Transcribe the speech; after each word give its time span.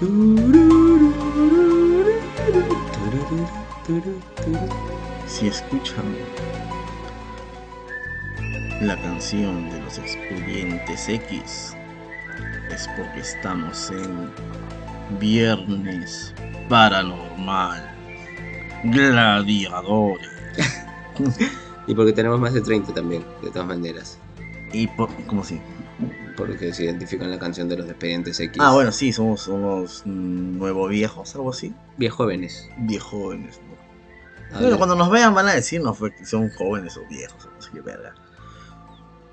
Si 0.00 0.06
escuchan 5.46 6.16
la 8.80 8.96
canción 9.02 9.68
de 9.68 9.78
los 9.80 9.98
expedientes 9.98 11.06
X, 11.06 11.76
es 12.70 12.88
porque 12.96 13.20
estamos 13.20 13.90
en 13.90 14.30
Viernes 15.18 16.32
Paranormal. 16.70 17.86
Gladiadores. 18.84 20.30
y 21.86 21.94
porque 21.94 22.14
tenemos 22.14 22.40
más 22.40 22.54
de 22.54 22.62
30 22.62 22.94
también, 22.94 23.22
de 23.42 23.50
todas 23.50 23.68
maneras. 23.68 24.18
¿Y 24.72 24.86
por, 24.86 25.10
cómo 25.26 25.42
así? 25.42 25.60
Porque 26.46 26.72
se 26.72 26.84
identifica 26.84 27.24
en 27.24 27.30
la 27.30 27.38
canción 27.38 27.68
de 27.68 27.76
los 27.76 27.86
expedientes 27.86 28.40
X. 28.40 28.56
Ah, 28.60 28.72
bueno, 28.72 28.92
sí, 28.92 29.12
somos 29.12 29.46
unos 29.48 30.06
nuevo 30.06 30.88
viejos, 30.88 31.34
algo 31.34 31.50
así. 31.50 31.74
Viejóvenes. 31.96 32.68
Viejóvenes. 32.78 33.60
¿no? 34.52 34.60
Bueno, 34.60 34.78
cuando 34.78 34.96
nos 34.96 35.10
vean 35.10 35.34
van 35.34 35.48
a 35.48 35.54
decirnos 35.54 35.98
que 35.98 36.24
son 36.24 36.50
jóvenes 36.50 36.96
o 36.96 37.06
viejos, 37.08 37.48
no 37.54 37.62
sé 37.62 37.70
qué 37.72 37.80
verga. 37.80 38.14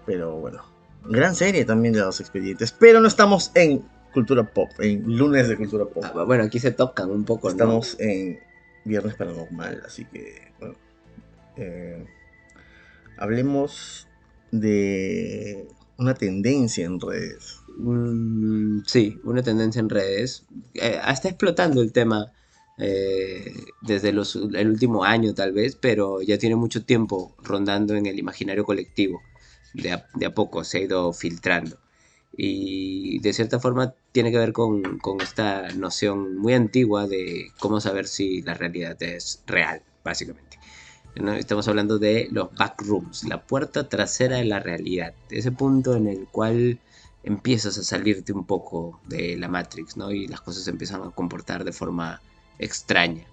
Pero 0.06 0.36
bueno, 0.36 0.64
gran 1.06 1.34
serie 1.34 1.66
también 1.66 1.94
de 1.94 2.02
los 2.02 2.20
expedientes. 2.20 2.72
Pero 2.72 3.00
no 3.00 3.08
estamos 3.08 3.52
en 3.56 3.84
cultura 4.14 4.44
pop, 4.44 4.70
en 4.80 5.18
lunes 5.18 5.48
de 5.48 5.58
cultura 5.58 5.86
pop. 5.86 6.04
Ah, 6.06 6.24
bueno, 6.24 6.44
aquí 6.44 6.60
se 6.60 6.72
tocan 6.72 7.10
un 7.10 7.24
poco. 7.24 7.50
Estamos 7.50 7.96
en 8.00 8.40
viernes 8.84 9.16
paranormal, 9.16 9.84
así 9.86 10.06
que 10.06 10.52
bueno. 10.60 10.76
Eh, 11.56 12.06
hablemos 13.18 14.08
de 14.52 15.68
una 15.98 16.14
tendencia 16.14 16.86
en 16.86 17.00
redes. 17.00 17.60
Mm, 17.78 18.82
sí, 18.86 19.20
una 19.24 19.44
tendencia 19.44 19.80
en 19.80 19.90
redes. 19.90 20.46
Eh, 20.74 21.00
está 21.08 21.30
explotando 21.30 21.82
el 21.82 21.92
tema 21.92 22.32
eh, 22.78 23.54
desde 23.82 24.14
los, 24.14 24.36
el 24.36 24.70
último 24.70 25.04
año 25.04 25.34
tal 25.34 25.52
vez, 25.52 25.76
pero 25.76 26.22
ya 26.22 26.38
tiene 26.38 26.56
mucho 26.56 26.86
tiempo 26.86 27.36
rondando 27.44 27.96
en 27.96 28.06
el 28.06 28.20
imaginario 28.20 28.66
colectivo. 28.66 29.22
De 29.74 29.92
a, 29.92 30.08
de 30.16 30.26
a 30.26 30.34
poco 30.34 30.64
se 30.64 30.80
ha 30.80 30.82
ido 30.82 31.14
filtrando. 31.14 31.78
Y 32.36 33.20
de 33.20 33.34
cierta 33.34 33.60
forma 33.60 33.96
tiene 34.12 34.32
que 34.32 34.38
ver 34.38 34.54
con, 34.54 35.00
con 35.00 35.22
esta 35.22 35.70
noción 35.74 36.38
muy 36.38 36.54
antigua 36.54 37.08
de 37.08 37.52
cómo 37.60 37.82
saber 37.82 38.08
si 38.08 38.42
la 38.44 38.54
realidad 38.54 39.02
es 39.02 39.44
real, 39.48 39.82
básicamente. 40.04 40.47
Estamos 41.16 41.68
hablando 41.68 41.98
de 41.98 42.28
los 42.32 42.54
backrooms, 42.54 43.24
la 43.24 43.42
puerta 43.42 43.90
trasera 43.90 44.38
de 44.38 44.46
la 44.46 44.60
realidad, 44.60 45.14
ese 45.30 45.52
punto 45.52 45.96
en 45.96 46.08
el 46.08 46.28
cual 46.28 46.80
empiezas 47.24 47.78
a 47.78 47.84
salirte 47.84 48.34
un 48.34 48.46
poco 48.46 49.00
de 49.08 49.36
la 49.36 49.48
Matrix, 49.48 49.98
¿no? 49.98 50.12
Y 50.12 50.28
las 50.28 50.42
cosas 50.42 50.64
se 50.64 50.70
empiezan 50.70 51.02
a 51.02 51.12
comportar 51.12 51.64
de 51.64 51.74
forma 51.74 52.22
extraña. 52.60 53.26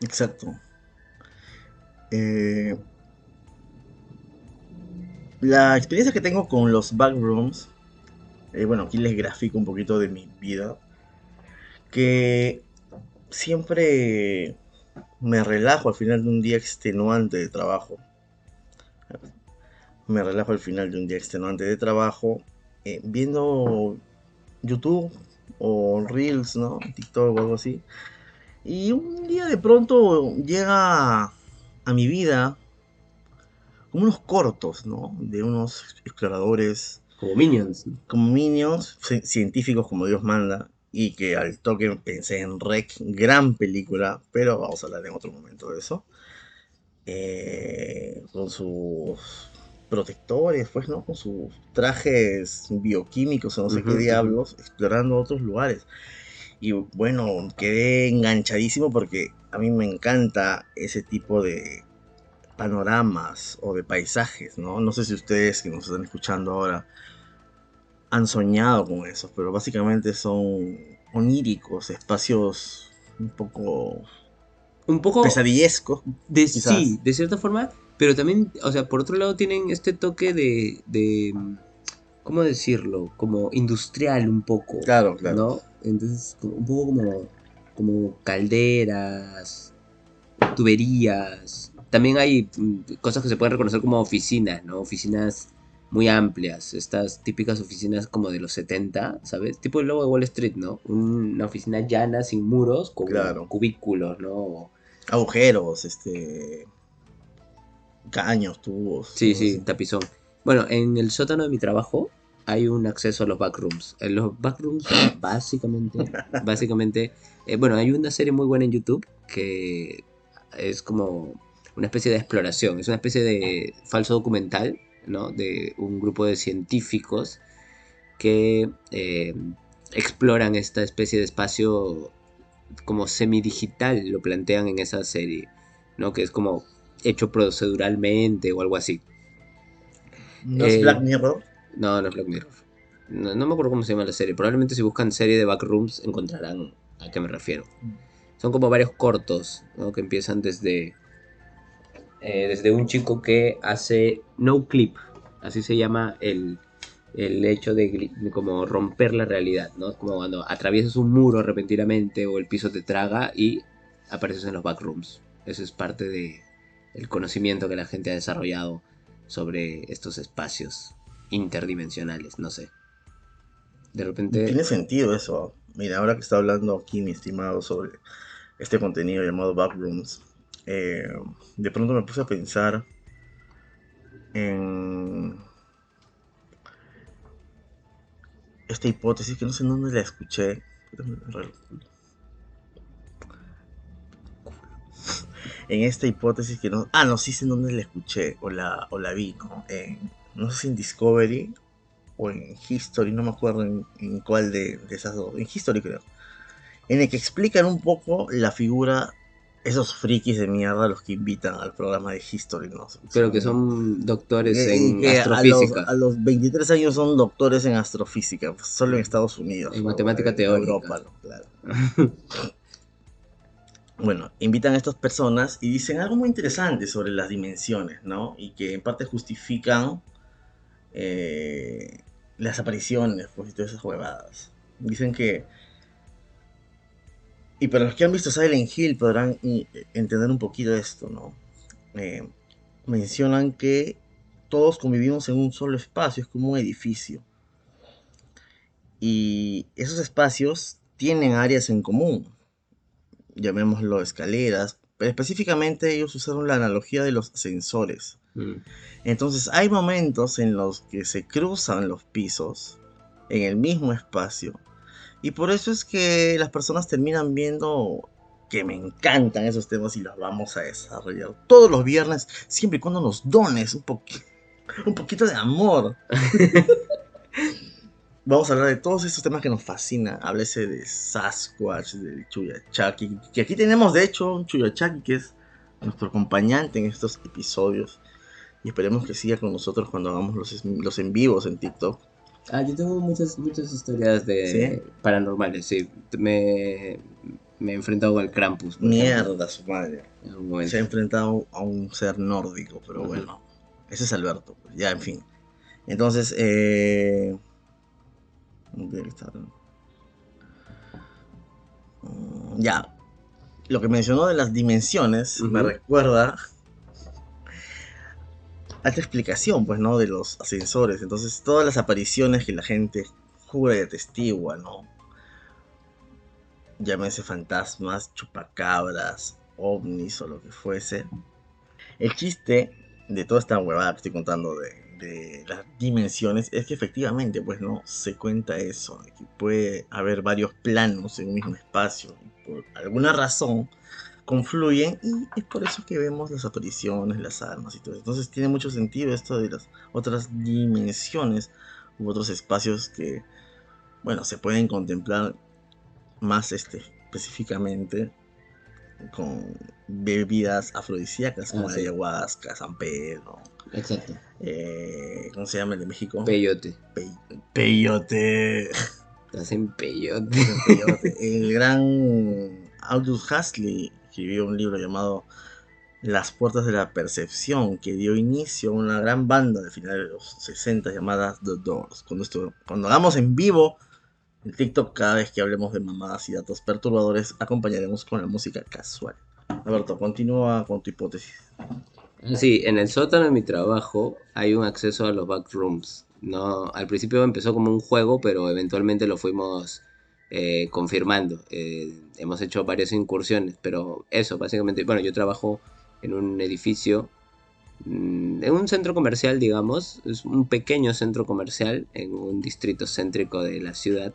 Exacto. 0.00 0.54
Eh, 2.10 2.76
la 5.40 5.76
experiencia 5.76 6.12
que 6.12 6.20
tengo 6.20 6.48
con 6.48 6.72
los 6.72 6.96
backrooms, 6.96 7.68
eh, 8.52 8.64
bueno, 8.64 8.84
aquí 8.84 8.98
les 8.98 9.16
grafico 9.16 9.58
un 9.58 9.64
poquito 9.64 9.98
de 9.98 10.08
mi 10.08 10.28
vida, 10.40 10.76
que 11.90 12.62
siempre 13.30 14.56
me 15.20 15.42
relajo 15.44 15.88
al 15.88 15.94
final 15.94 16.22
de 16.22 16.28
un 16.28 16.42
día 16.42 16.56
extenuante 16.56 17.36
de 17.36 17.48
trabajo. 17.48 17.96
Me 20.06 20.22
relajo 20.22 20.52
al 20.52 20.58
final 20.58 20.90
de 20.90 20.98
un 20.98 21.06
día 21.06 21.16
extenuante 21.16 21.64
de 21.64 21.76
trabajo 21.76 22.42
eh, 22.84 23.00
viendo 23.04 23.96
YouTube 24.62 25.12
o 25.58 26.04
Reels, 26.06 26.56
¿no? 26.56 26.78
TikTok 26.94 27.36
o 27.36 27.40
algo 27.40 27.54
así. 27.54 27.82
Y 28.64 28.92
un 28.92 29.26
día 29.26 29.46
de 29.46 29.56
pronto 29.56 30.36
llega 30.36 31.24
a 31.24 31.94
mi 31.94 32.06
vida 32.06 32.56
como 33.90 34.04
unos 34.04 34.20
cortos, 34.20 34.86
¿no? 34.86 35.16
De 35.18 35.42
unos 35.42 35.96
exploradores. 36.04 37.02
Como 37.18 37.34
minions. 37.36 37.86
Como 38.06 38.30
minions, 38.32 38.98
científicos 39.24 39.86
como 39.88 40.06
Dios 40.06 40.22
manda 40.22 40.68
y 40.92 41.14
que 41.14 41.36
al 41.36 41.58
toque 41.58 41.90
pensé 42.02 42.40
en 42.40 42.58
Rec, 42.58 42.92
gran 42.98 43.54
película, 43.54 44.20
pero 44.32 44.58
vamos 44.58 44.82
a 44.82 44.86
hablar 44.86 45.06
en 45.06 45.14
otro 45.14 45.30
momento 45.32 45.70
de 45.70 45.78
eso. 45.78 46.04
Eh, 47.06 48.22
con 48.32 48.50
sus 48.50 49.50
protectores, 49.88 50.68
pues, 50.68 50.88
¿no? 50.88 51.04
Con 51.04 51.16
sus 51.16 51.52
trajes 51.72 52.66
bioquímicos 52.70 53.58
o 53.58 53.64
no 53.64 53.70
sé 53.70 53.82
qué 53.82 53.94
diablos, 53.94 54.56
explorando 54.58 55.16
otros 55.18 55.40
lugares. 55.40 55.86
Y 56.60 56.72
bueno, 56.72 57.26
quedé 57.56 58.08
enganchadísimo 58.08 58.90
porque 58.90 59.32
a 59.50 59.58
mí 59.58 59.70
me 59.70 59.84
encanta 59.84 60.66
ese 60.76 61.02
tipo 61.02 61.42
de 61.42 61.84
panoramas 62.56 63.58
o 63.62 63.74
de 63.74 63.82
paisajes, 63.82 64.58
¿no? 64.58 64.80
No 64.80 64.92
sé 64.92 65.04
si 65.04 65.14
ustedes 65.14 65.62
que 65.62 65.70
nos 65.70 65.86
están 65.86 66.04
escuchando 66.04 66.52
ahora 66.52 66.86
han 68.10 68.26
soñado 68.26 68.84
con 68.84 69.06
eso, 69.06 69.30
pero 69.34 69.52
básicamente 69.52 70.12
son 70.14 70.76
oníricos, 71.14 71.90
espacios 71.90 72.90
un 73.18 73.30
poco 73.30 74.02
un 74.86 75.00
poco 75.00 75.22
pesadillescos. 75.22 76.02
De, 76.28 76.48
sí, 76.48 76.98
de 77.02 77.12
cierta 77.12 77.38
forma, 77.38 77.70
pero 77.96 78.14
también, 78.14 78.52
o 78.62 78.72
sea, 78.72 78.88
por 78.88 79.00
otro 79.00 79.16
lado 79.16 79.36
tienen 79.36 79.70
este 79.70 79.92
toque 79.92 80.34
de, 80.34 80.80
de 80.86 81.32
¿cómo 82.22 82.42
decirlo? 82.42 83.12
Como 83.16 83.50
industrial 83.52 84.28
un 84.28 84.42
poco. 84.42 84.80
Claro, 84.84 85.16
claro. 85.16 85.36
¿no? 85.36 85.60
Entonces, 85.82 86.36
un 86.42 86.64
poco 86.64 86.86
como, 86.86 87.28
como 87.74 88.16
calderas, 88.24 89.72
tuberías. 90.56 91.72
También 91.90 92.18
hay 92.18 92.48
mm, 92.56 92.94
cosas 93.00 93.22
que 93.22 93.28
se 93.28 93.36
pueden 93.36 93.52
reconocer 93.52 93.80
como 93.80 94.00
oficinas, 94.00 94.64
¿no? 94.64 94.80
Oficinas 94.80 95.48
muy 95.90 96.08
amplias, 96.08 96.74
estas 96.74 97.22
típicas 97.22 97.60
oficinas 97.60 98.06
como 98.06 98.30
de 98.30 98.38
los 98.38 98.52
70, 98.52 99.20
¿sabes? 99.24 99.58
Tipo 99.58 99.80
el 99.80 99.88
logo 99.88 100.02
de 100.02 100.08
Wall 100.08 100.22
Street, 100.22 100.54
¿no? 100.54 100.80
Una 100.84 101.46
oficina 101.46 101.80
llana, 101.80 102.22
sin 102.22 102.46
muros, 102.46 102.92
con 102.92 103.08
cubículos, 103.48 104.18
¿no? 104.20 104.70
Agujeros, 105.08 105.84
este... 105.84 106.66
Caños, 108.10 108.62
tubos. 108.62 109.12
Sí, 109.14 109.34
sí, 109.34 109.58
tapizón. 109.58 110.00
Bueno, 110.44 110.66
en 110.68 110.96
el 110.96 111.10
sótano 111.10 111.42
de 111.42 111.48
mi 111.48 111.58
trabajo 111.58 112.10
hay 112.46 112.68
un 112.68 112.86
acceso 112.86 113.24
a 113.24 113.26
los 113.26 113.38
backrooms. 113.38 113.96
En 114.00 114.14
los 114.14 114.40
backrooms, 114.40 114.84
básicamente, 115.20 115.98
básicamente, 116.44 117.12
eh, 117.46 117.56
bueno, 117.56 117.76
hay 117.76 117.90
una 117.90 118.10
serie 118.10 118.32
muy 118.32 118.46
buena 118.46 118.64
en 118.64 118.72
YouTube 118.72 119.06
que 119.26 120.04
es 120.56 120.82
como 120.82 121.34
una 121.76 121.86
especie 121.86 122.10
de 122.10 122.18
exploración, 122.18 122.78
es 122.78 122.88
una 122.88 122.96
especie 122.96 123.22
de 123.22 123.74
falso 123.84 124.14
documental 124.14 124.78
de 125.06 125.74
un 125.78 126.00
grupo 126.00 126.24
de 126.24 126.36
científicos 126.36 127.40
que 128.18 128.70
eh, 128.90 129.34
exploran 129.92 130.54
esta 130.54 130.82
especie 130.82 131.18
de 131.18 131.24
espacio 131.24 132.10
como 132.84 133.08
semidigital, 133.08 134.08
lo 134.08 134.20
plantean 134.20 134.68
en 134.68 134.78
esa 134.78 135.02
serie, 135.04 135.48
¿no? 135.96 136.12
que 136.12 136.22
es 136.22 136.30
como 136.30 136.64
hecho 137.02 137.32
proceduralmente 137.32 138.52
o 138.52 138.60
algo 138.60 138.76
así. 138.76 139.00
¿No 140.44 140.64
es 140.64 140.80
Black 140.80 140.98
eh, 140.98 141.00
Mirror? 141.00 141.42
No, 141.76 142.00
no 142.00 142.08
es 142.08 142.14
Black 142.14 142.28
Mirror. 142.28 142.52
No, 143.08 143.34
me 143.34 143.52
acuerdo 143.52 143.70
cómo 143.70 143.82
se 143.82 143.92
llama 143.92 144.04
la 144.04 144.12
serie. 144.12 144.34
Probablemente 144.34 144.74
si 144.74 144.82
buscan 144.82 145.10
serie 145.10 145.36
de 145.36 145.44
Backrooms 145.44 146.02
encontrarán 146.04 146.74
a 147.00 147.10
qué 147.10 147.20
me 147.20 147.28
refiero. 147.28 147.64
Mm. 147.82 147.92
Son 148.36 148.52
como 148.52 148.70
varios 148.70 148.92
cortos, 148.92 149.64
Que 149.94 150.00
empiezan 150.00 150.40
desde 150.40 150.94
eh, 152.20 152.48
desde 152.48 152.70
un 152.70 152.86
chico 152.86 153.22
que 153.22 153.58
hace 153.62 154.22
no 154.36 154.66
clip, 154.66 154.96
así 155.40 155.62
se 155.62 155.76
llama 155.76 156.16
el, 156.20 156.58
hecho 157.14 157.74
de, 157.74 158.10
como 158.32 158.66
romper 158.66 159.14
la 159.14 159.24
realidad, 159.24 159.70
¿no? 159.76 159.92
Como 159.94 160.16
cuando 160.16 160.48
atraviesas 160.48 160.96
un 160.96 161.12
muro 161.12 161.42
repentinamente 161.42 162.26
o 162.26 162.38
el 162.38 162.46
piso 162.46 162.70
te 162.70 162.82
traga 162.82 163.32
y 163.34 163.62
apareces 164.10 164.44
en 164.44 164.54
los 164.54 164.62
backrooms. 164.62 165.22
Eso 165.46 165.62
es 165.62 165.72
parte 165.72 166.08
de 166.08 166.40
el 166.94 167.08
conocimiento 167.08 167.68
que 167.68 167.76
la 167.76 167.86
gente 167.86 168.10
ha 168.10 168.14
desarrollado 168.14 168.82
sobre 169.26 169.84
estos 169.92 170.18
espacios 170.18 170.94
interdimensionales, 171.30 172.38
no 172.38 172.50
sé. 172.50 172.68
De 173.92 174.04
repente... 174.04 174.44
Tiene 174.44 174.64
sentido 174.64 175.14
eso. 175.14 175.54
Mira, 175.74 175.98
ahora 175.98 176.14
que 176.14 176.20
está 176.20 176.36
hablando 176.36 176.76
aquí 176.76 177.00
mi 177.00 177.12
estimado 177.12 177.62
sobre 177.62 177.92
este 178.58 178.78
contenido 178.78 179.24
llamado 179.24 179.54
Backrooms, 179.54 180.22
eh, 180.72 181.02
de 181.56 181.70
pronto 181.72 181.94
me 181.94 182.02
puse 182.02 182.20
a 182.20 182.26
pensar 182.26 182.84
en 184.34 185.36
esta 188.68 188.86
hipótesis 188.86 189.36
que 189.36 189.44
no 189.44 189.52
sé 189.52 189.64
en 189.64 189.70
dónde 189.70 189.92
la 189.92 190.00
escuché. 190.00 190.62
En 195.68 195.82
esta 195.82 196.06
hipótesis 196.06 196.60
que 196.60 196.70
no. 196.70 196.88
Ah, 196.92 197.04
no, 197.04 197.18
sí 197.18 197.32
sé 197.32 197.46
en 197.46 197.48
dónde 197.48 197.72
la 197.72 197.80
escuché 197.80 198.36
o 198.40 198.48
la, 198.48 198.86
o 198.90 199.00
la 199.00 199.12
vi, 199.12 199.34
¿no? 199.34 199.64
no 200.36 200.50
sé 200.52 200.60
si 200.60 200.68
en 200.68 200.76
Discovery 200.76 201.52
o 202.16 202.30
en 202.30 202.56
History, 202.68 203.10
no 203.10 203.24
me 203.24 203.30
acuerdo 203.30 203.64
en, 203.64 203.84
en 203.98 204.20
cuál 204.20 204.52
de 204.52 204.78
esas 204.90 205.16
dos, 205.16 205.34
en 205.34 205.48
History 205.52 205.80
creo, 205.80 206.00
en 206.88 207.00
el 207.00 207.08
que 207.08 207.16
explican 207.16 207.66
un 207.66 207.80
poco 207.80 208.28
la 208.30 208.52
figura 208.52 209.14
esos 209.62 209.94
frikis 209.94 210.38
de 210.38 210.46
mierda 210.46 210.88
los 210.88 211.02
que 211.02 211.12
invitan 211.12 211.54
al 211.54 211.74
programa 211.74 212.12
de 212.12 212.22
History, 212.32 212.68
¿no? 212.68 212.86
Pero 213.12 213.30
que 213.30 213.40
son 213.40 214.06
doctores 214.06 214.56
Eh, 214.56 214.74
en 214.74 215.06
astrofísica. 215.06 215.80
A 215.82 215.82
los, 215.82 215.88
a 215.88 215.94
los 215.94 216.24
23 216.24 216.70
años 216.70 216.94
son 216.94 217.16
doctores 217.16 217.64
en 217.66 217.74
astrofísica, 217.74 218.54
pues, 218.54 218.68
solo 218.68 218.96
en 218.96 219.02
Estados 219.02 219.38
Unidos. 219.38 219.76
En 219.76 219.82
¿no? 219.82 219.90
matemática 219.90 220.30
En 220.30 220.36
teórica. 220.36 220.72
Europa, 220.72 221.02
¿no? 221.04 221.12
Claro. 221.20 221.44
bueno, 223.98 224.32
invitan 224.38 224.72
a 224.72 224.76
estas 224.78 224.94
personas 224.94 225.58
y 225.60 225.70
dicen 225.70 226.00
algo 226.00 226.16
muy 226.16 226.28
interesante 226.28 226.86
sobre 226.86 227.10
las 227.10 227.28
dimensiones, 227.28 228.02
¿no? 228.02 228.34
Y 228.38 228.52
que 228.52 228.72
en 228.72 228.80
parte 228.80 229.04
justifican 229.04 230.02
eh, 230.94 232.00
las 232.38 232.58
apariciones, 232.58 233.28
pues, 233.36 233.50
y 233.50 233.52
todas 233.52 233.72
esas 233.72 233.84
huevadas. 233.84 234.50
Dicen 234.78 235.12
que 235.12 235.44
y 237.60 237.68
para 237.68 237.84
los 237.84 237.94
que 237.94 238.04
han 238.04 238.12
visto 238.12 238.30
Silent 238.30 238.70
Hill 238.76 238.96
podrán 238.96 239.38
y, 239.42 239.66
entender 239.92 240.30
un 240.30 240.38
poquito 240.38 240.74
esto, 240.74 241.08
¿no? 241.10 241.34
Eh, 241.94 242.26
mencionan 242.86 243.52
que 243.52 243.96
todos 244.48 244.78
convivimos 244.78 245.28
en 245.28 245.36
un 245.36 245.52
solo 245.52 245.76
espacio, 245.76 246.22
es 246.22 246.28
como 246.28 246.50
un 246.50 246.58
edificio. 246.58 247.22
Y 248.98 249.66
esos 249.76 249.98
espacios 249.98 250.78
tienen 250.96 251.32
áreas 251.32 251.70
en 251.70 251.82
común, 251.82 252.34
llamémoslo 253.34 254.00
escaleras, 254.00 254.78
pero 254.96 255.10
específicamente 255.10 255.94
ellos 255.94 256.14
usaron 256.14 256.48
la 256.48 256.56
analogía 256.56 257.02
de 257.02 257.12
los 257.12 257.32
ascensores. 257.32 258.18
Mm. 258.34 258.56
Entonces 259.04 259.48
hay 259.52 259.68
momentos 259.68 260.38
en 260.38 260.54
los 260.54 260.82
que 260.82 261.04
se 261.04 261.26
cruzan 261.26 261.88
los 261.88 262.04
pisos 262.04 262.78
en 263.28 263.42
el 263.42 263.56
mismo 263.56 263.92
espacio. 263.92 264.58
Y 265.22 265.32
por 265.32 265.50
eso 265.50 265.70
es 265.70 265.84
que 265.84 266.36
las 266.38 266.50
personas 266.50 266.88
terminan 266.88 267.34
viendo 267.34 268.08
que 268.48 268.64
me 268.64 268.74
encantan 268.74 269.44
esos 269.44 269.68
temas 269.68 269.96
y 269.96 270.00
los 270.00 270.16
vamos 270.16 270.56
a 270.56 270.62
desarrollar 270.62 271.34
todos 271.46 271.70
los 271.70 271.84
viernes, 271.84 272.26
siempre 272.48 272.78
y 272.78 272.80
cuando 272.80 273.00
nos 273.00 273.28
dones 273.28 273.74
un, 273.74 273.84
poqui- 273.84 274.24
un 274.86 274.94
poquito 274.94 275.26
de 275.26 275.34
amor. 275.34 275.96
vamos 278.24 278.50
a 278.50 278.54
hablar 278.54 278.68
de 278.68 278.76
todos 278.76 279.04
estos 279.04 279.22
temas 279.22 279.42
que 279.42 279.48
nos 279.50 279.62
fascinan. 279.62 280.18
Háblese 280.22 280.66
de 280.66 280.86
Sasquatch, 280.86 281.94
del 281.94 282.26
Chuyachaki, 282.28 283.18
que 283.32 283.42
aquí 283.42 283.56
tenemos 283.56 283.92
de 283.92 284.04
hecho 284.04 284.34
un 284.34 284.46
Chuyachaki 284.46 285.02
que 285.02 285.14
es 285.16 285.34
nuestro 285.80 286.08
acompañante 286.08 286.78
en 286.78 286.86
estos 286.86 287.20
episodios. 287.24 288.00
Y 288.62 288.68
esperemos 288.68 289.06
que 289.06 289.14
siga 289.14 289.38
con 289.38 289.52
nosotros 289.52 289.88
cuando 289.90 290.10
hagamos 290.10 290.36
los, 290.36 290.64
los 290.64 290.98
en 290.98 291.12
vivos 291.12 291.46
en 291.46 291.58
TikTok. 291.58 292.00
Ah, 292.50 292.62
yo 292.62 292.74
tengo 292.74 292.98
muchas, 293.00 293.38
muchas 293.38 293.72
historias 293.72 294.26
de 294.26 294.80
¿Sí? 294.82 294.90
paranormales, 295.02 295.66
sí. 295.66 295.88
Me, 296.18 296.98
me 297.58 297.72
he 297.72 297.74
enfrentado 297.74 298.18
al 298.18 298.30
Krampus. 298.30 298.80
Mierda, 298.80 299.46
su 299.48 299.64
madre. 299.64 300.04
en. 300.24 300.68
Se 300.68 300.76
ha 300.78 300.80
enfrentado 300.80 301.46
a 301.52 301.60
un 301.62 301.92
ser 301.92 302.18
nórdico, 302.18 302.80
pero 302.86 303.04
bueno. 303.04 303.40
Ese 303.88 304.04
es 304.04 304.12
Alberto. 304.12 304.56
pues, 304.62 304.74
Ya, 304.76 304.90
en 304.90 305.00
fin. 305.00 305.20
Entonces, 305.86 306.34
eh... 306.38 307.36
Mm, 312.02 312.60
Ya. 312.62 312.94
Lo 313.68 313.80
que 313.80 313.88
mencionó 313.88 314.26
de 314.26 314.34
las 314.34 314.52
dimensiones 314.52 315.40
me 315.42 315.62
recuerda 315.62 316.36
a 318.82 318.88
esta 318.88 319.00
explicación, 319.00 319.66
pues, 319.66 319.78
¿no? 319.78 319.98
De 319.98 320.06
los 320.06 320.40
ascensores. 320.40 321.02
Entonces, 321.02 321.42
todas 321.44 321.64
las 321.66 321.76
apariciones 321.76 322.44
que 322.44 322.52
la 322.52 322.62
gente 322.62 323.04
jura 323.46 323.76
y 323.76 323.80
atestigua, 323.80 324.56
¿no? 324.56 324.86
Llámese 326.78 327.22
fantasmas, 327.22 328.14
chupacabras, 328.14 329.38
ovnis 329.56 330.20
o 330.22 330.28
lo 330.28 330.40
que 330.42 330.50
fuese. 330.50 331.04
El 331.98 332.14
chiste 332.14 332.70
de 333.08 333.24
toda 333.24 333.40
esta 333.40 333.58
huevada 333.58 333.92
que 333.92 333.96
estoy 333.96 334.12
contando 334.12 334.54
de, 334.56 334.96
de 334.98 335.44
las 335.46 335.64
dimensiones 335.78 336.48
es 336.52 336.66
que 336.66 336.74
efectivamente, 336.74 337.42
pues, 337.42 337.60
¿no? 337.60 337.82
Se 337.84 338.14
cuenta 338.16 338.56
eso, 338.56 339.02
que 339.04 339.24
puede 339.36 339.86
haber 339.90 340.22
varios 340.22 340.54
planos 340.54 341.18
en 341.18 341.28
un 341.28 341.34
mismo 341.34 341.54
espacio. 341.54 342.14
Por 342.46 342.64
alguna 342.74 343.12
razón 343.12 343.68
confluyen 344.30 344.96
y 345.02 345.28
es 345.34 345.44
por 345.44 345.64
eso 345.64 345.84
que 345.84 345.98
vemos 345.98 346.30
las 346.30 346.44
apariciones, 346.44 347.18
las 347.18 347.42
armas 347.42 347.74
y 347.74 347.80
todo 347.80 347.94
eso. 347.94 347.98
Entonces 348.02 348.30
tiene 348.30 348.48
mucho 348.48 348.70
sentido 348.70 349.12
esto 349.12 349.40
de 349.40 349.50
las 349.50 349.68
otras 349.90 350.28
dimensiones 350.44 351.50
u 351.98 352.08
otros 352.08 352.30
espacios 352.30 352.88
que, 352.90 353.24
bueno, 354.04 354.22
se 354.24 354.38
pueden 354.38 354.68
contemplar 354.68 355.34
más 356.20 356.52
este, 356.52 356.78
específicamente 357.06 358.12
con 359.12 359.52
bebidas 359.88 360.70
afrodisíacas 360.76 361.50
como 361.50 361.64
Ah, 361.64 361.70
la 361.70 361.74
sí. 361.74 361.80
ayahuasca, 361.80 362.54
San 362.54 362.78
Pedro, 362.78 363.40
Exacto. 363.72 364.16
eh, 364.38 365.30
¿cómo 365.34 365.46
se 365.46 365.58
llama 365.58 365.74
el 365.74 365.80
de 365.80 365.86
México? 365.86 366.24
Peyote. 366.24 366.76
Pe- 366.94 367.10
peyote. 367.52 368.70
Hacen 369.36 369.68
peyote. 369.72 370.54
Peyote. 370.66 371.14
El 371.18 371.52
gran 371.52 372.70
Aldous 372.80 373.28
Huxley 373.32 373.92
escribió 374.10 374.46
un 374.46 374.56
libro 374.56 374.76
llamado 374.76 375.24
Las 376.02 376.32
puertas 376.32 376.66
de 376.66 376.72
la 376.72 376.92
percepción 376.92 377.78
que 377.78 377.94
dio 377.94 378.16
inicio 378.16 378.70
a 378.70 378.74
una 378.74 379.00
gran 379.00 379.28
banda 379.28 379.62
de 379.62 379.70
finales 379.70 380.08
de 380.08 380.14
los 380.14 380.36
60 380.40 380.92
llamada 380.92 381.38
The 381.44 381.52
Doors. 381.62 382.02
Cuando, 382.02 382.24
esto, 382.24 382.52
cuando 382.66 382.88
hagamos 382.88 383.16
en 383.16 383.36
vivo 383.36 383.78
en 384.44 384.52
TikTok, 384.52 384.94
cada 384.94 385.16
vez 385.16 385.30
que 385.32 385.40
hablemos 385.40 385.72
de 385.72 385.80
mamadas 385.80 386.28
y 386.28 386.32
datos 386.32 386.60
perturbadores, 386.62 387.34
acompañaremos 387.38 388.04
con 388.04 388.20
la 388.20 388.26
música 388.26 388.62
casual. 388.62 389.14
Alberto, 389.64 389.98
continúa 389.98 390.64
con 390.66 390.82
tu 390.82 390.90
hipótesis. 390.90 391.34
Sí, 392.34 392.62
en 392.64 392.78
el 392.78 392.88
sótano 392.88 393.26
de 393.26 393.30
mi 393.30 393.42
trabajo 393.42 394.16
hay 394.34 394.54
un 394.54 394.64
acceso 394.64 395.06
a 395.06 395.12
los 395.12 395.26
backrooms. 395.26 396.06
No, 396.20 396.70
al 396.72 396.86
principio 396.86 397.22
empezó 397.22 397.54
como 397.54 397.70
un 397.70 397.80
juego, 397.80 398.20
pero 398.20 398.48
eventualmente 398.48 399.06
lo 399.06 399.16
fuimos 399.16 399.82
eh, 400.30 400.68
confirmando. 400.70 401.40
Eh, 401.50 401.92
hemos 402.16 402.40
hecho 402.40 402.64
varias 402.64 402.92
incursiones, 402.92 403.56
pero 403.60 404.06
eso, 404.10 404.38
básicamente, 404.38 404.84
bueno, 404.84 405.00
yo 405.00 405.12
trabajo 405.12 405.60
en 406.02 406.14
un 406.14 406.40
edificio, 406.40 407.08
mm, 407.84 408.44
en 408.44 408.52
un 408.52 408.68
centro 408.68 408.94
comercial, 408.94 409.40
digamos, 409.40 410.00
es 410.04 410.24
un 410.24 410.46
pequeño 410.46 410.94
centro 410.94 411.26
comercial 411.26 411.88
en 411.94 412.14
un 412.14 412.40
distrito 412.42 412.86
céntrico 412.86 413.42
de 413.42 413.60
la 413.60 413.74
ciudad. 413.74 414.14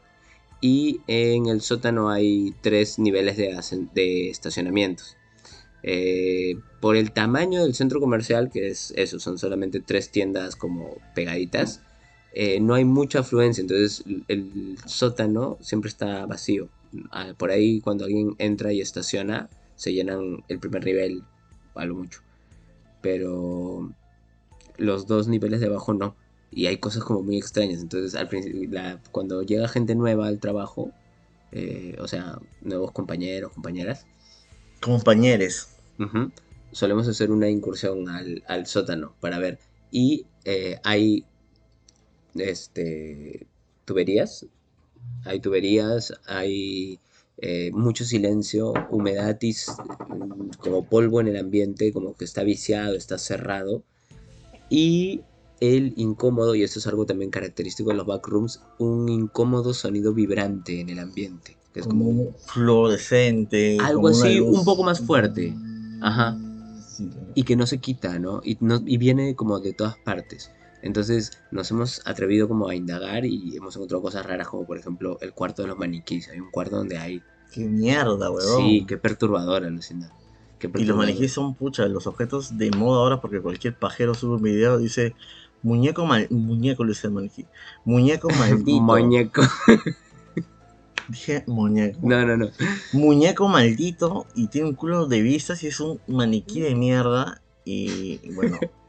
Y 0.61 1.01
en 1.07 1.47
el 1.47 1.61
sótano 1.61 2.09
hay 2.09 2.55
tres 2.61 2.97
niveles 2.97 3.35
de, 3.37 4.29
estacionamientos. 4.29 5.17
Eh, 5.83 6.55
por 6.79 6.95
el 6.95 7.11
tamaño 7.11 7.63
del 7.63 7.75
centro 7.75 7.99
comercial, 7.99 8.49
que 8.49 8.69
es 8.69 8.93
eso, 8.95 9.19
son 9.19 9.37
solamente 9.37 9.81
tres 9.81 10.11
tiendas 10.11 10.55
como 10.55 10.97
pegaditas, 11.13 11.81
eh, 12.35 12.59
no 12.59 12.73
hay 12.73 12.83
mucha 12.83 13.19
afluencia, 13.19 13.61
entonces 13.61 14.03
el, 14.27 14.77
sótano 14.85 15.57
siempre 15.61 15.89
está 15.89 16.25
vacío. 16.25 16.67
Ah, 17.11 17.33
Por 17.37 17.49
ahí 17.49 17.79
cuando 17.79 18.03
alguien 18.05 18.35
entra 18.37 18.73
y 18.73 18.81
estaciona, 18.81 19.49
se 19.75 19.93
llenan 19.93 20.43
el 20.49 20.59
primer 20.59 20.83
nivel, 20.85 21.23
a 21.75 21.85
lo 21.85 21.95
mucho. 21.95 22.19
Pero 23.01 23.91
los 24.77 25.07
dos 25.07 25.27
niveles 25.27 25.61
de 25.61 25.67
abajo 25.67 25.93
no. 25.93 26.15
Y 26.51 26.67
hay 26.67 26.77
cosas 26.77 27.03
como 27.03 27.21
muy 27.21 27.37
extrañas. 27.37 27.81
Entonces, 27.81 28.15
al 28.15 28.27
principio, 28.27 28.69
la- 28.69 29.01
cuando 29.11 29.41
llega 29.41 29.67
gente 29.67 29.95
nueva 29.95 30.27
al 30.27 30.39
trabajo, 30.39 30.91
eh, 31.51 31.95
o 31.99 32.07
sea, 32.07 32.37
nuevos 32.61 32.91
compañeros, 32.91 33.51
compañeras, 33.53 34.05
Compañeros. 34.81 35.69
Solemos 36.71 37.07
hacer 37.07 37.31
una 37.31 37.49
incursión 37.49 38.09
al, 38.09 38.43
al 38.47 38.67
sótano 38.67 39.15
para 39.19 39.39
ver. 39.39 39.57
Y 39.89 40.25
eh, 40.43 40.77
hay 40.83 41.25
este, 42.35 43.47
tuberías. 43.85 44.45
Hay 45.23 45.39
tuberías, 45.39 46.13
hay 46.25 46.99
eh, 47.37 47.71
mucho 47.73 48.05
silencio, 48.05 48.73
humedad 48.89 49.37
mm, 49.41 50.49
como 50.59 50.85
polvo 50.85 51.21
en 51.21 51.27
el 51.27 51.37
ambiente, 51.37 51.91
como 51.91 52.15
que 52.15 52.25
está 52.25 52.43
viciado, 52.43 52.95
está 52.95 53.17
cerrado. 53.17 53.83
Y 54.69 55.21
el 55.59 55.93
incómodo, 55.97 56.55
y 56.55 56.63
esto 56.63 56.79
es 56.79 56.87
algo 56.87 57.05
también 57.05 57.31
característico 57.31 57.89
de 57.89 57.97
los 57.97 58.05
backrooms, 58.05 58.61
un 58.77 59.09
incómodo 59.09 59.73
sonido 59.73 60.13
vibrante 60.13 60.79
en 60.79 60.89
el 60.89 60.99
ambiente. 60.99 61.57
Que 61.73 61.81
es 61.81 61.87
como 61.87 62.05
como 62.05 62.21
un 62.21 62.35
fluorescente. 62.45 63.77
Algo 63.81 64.07
así, 64.07 64.39
un 64.39 64.63
poco 64.63 64.83
más 64.83 65.01
fuerte. 65.01 65.53
Ajá. 66.01 66.37
Sí, 66.87 67.09
claro. 67.09 67.27
y 67.35 67.43
que 67.43 67.57
no 67.57 67.67
se 67.67 67.79
quita, 67.79 68.19
¿no? 68.19 68.39
Y, 68.41 68.57
no, 68.61 68.81
y 68.85 68.97
viene 68.97 69.35
como 69.35 69.59
de 69.59 69.73
todas 69.73 69.97
partes. 69.97 70.51
Entonces 70.85 71.31
nos 71.49 71.71
hemos 71.71 72.01
atrevido 72.05 72.47
como 72.47 72.69
a 72.69 72.75
indagar 72.75 73.25
y 73.25 73.57
hemos 73.57 73.75
encontrado 73.75 74.03
cosas 74.03 74.23
raras 74.23 74.47
como 74.47 74.67
por 74.67 74.77
ejemplo 74.77 75.17
el 75.19 75.33
cuarto 75.33 75.63
de 75.63 75.69
los 75.69 75.79
maniquís. 75.79 76.29
Hay 76.29 76.39
un 76.39 76.51
cuarto 76.51 76.77
donde 76.77 76.99
hay... 76.99 77.23
Qué 77.51 77.65
mierda, 77.65 78.29
weón. 78.29 78.57
Sí, 78.57 78.85
qué 78.87 78.95
perturbador, 78.95 79.63
alucina. 79.63 80.11
Qué 80.59 80.69
Y 80.75 80.83
los 80.83 80.95
maniquíes 80.95 81.33
son, 81.33 81.55
pucha, 81.55 81.87
los 81.87 82.05
objetos 82.05 82.59
de 82.59 82.69
moda 82.69 82.99
ahora 82.99 83.19
porque 83.19 83.41
cualquier 83.41 83.75
pajero 83.75 84.13
sube 84.13 84.35
un 84.35 84.43
video 84.43 84.79
y 84.79 84.83
dice 84.83 85.15
Muñeco 85.63 86.05
mal, 86.05 86.27
muñeco 86.29 86.83
le 86.83 86.89
dice 86.89 87.07
el 87.07 87.13
maniquí. 87.13 87.47
Muñeco 87.83 88.29
maldito. 88.39 88.81
Muñeco. 88.81 89.41
Dije 91.09 91.43
muñeco. 91.47 91.99
No, 92.03 92.23
no, 92.27 92.37
no. 92.37 92.49
Muñeco 92.93 93.47
maldito 93.47 94.27
y 94.35 94.47
tiene 94.49 94.69
un 94.69 94.75
culo 94.75 95.07
de 95.07 95.23
vistas 95.23 95.63
y 95.63 95.67
es 95.67 95.79
un 95.79 95.99
maniquí 96.05 96.61
de 96.61 96.75
mierda. 96.75 97.41
Y 97.63 98.19
bueno, 98.35 98.59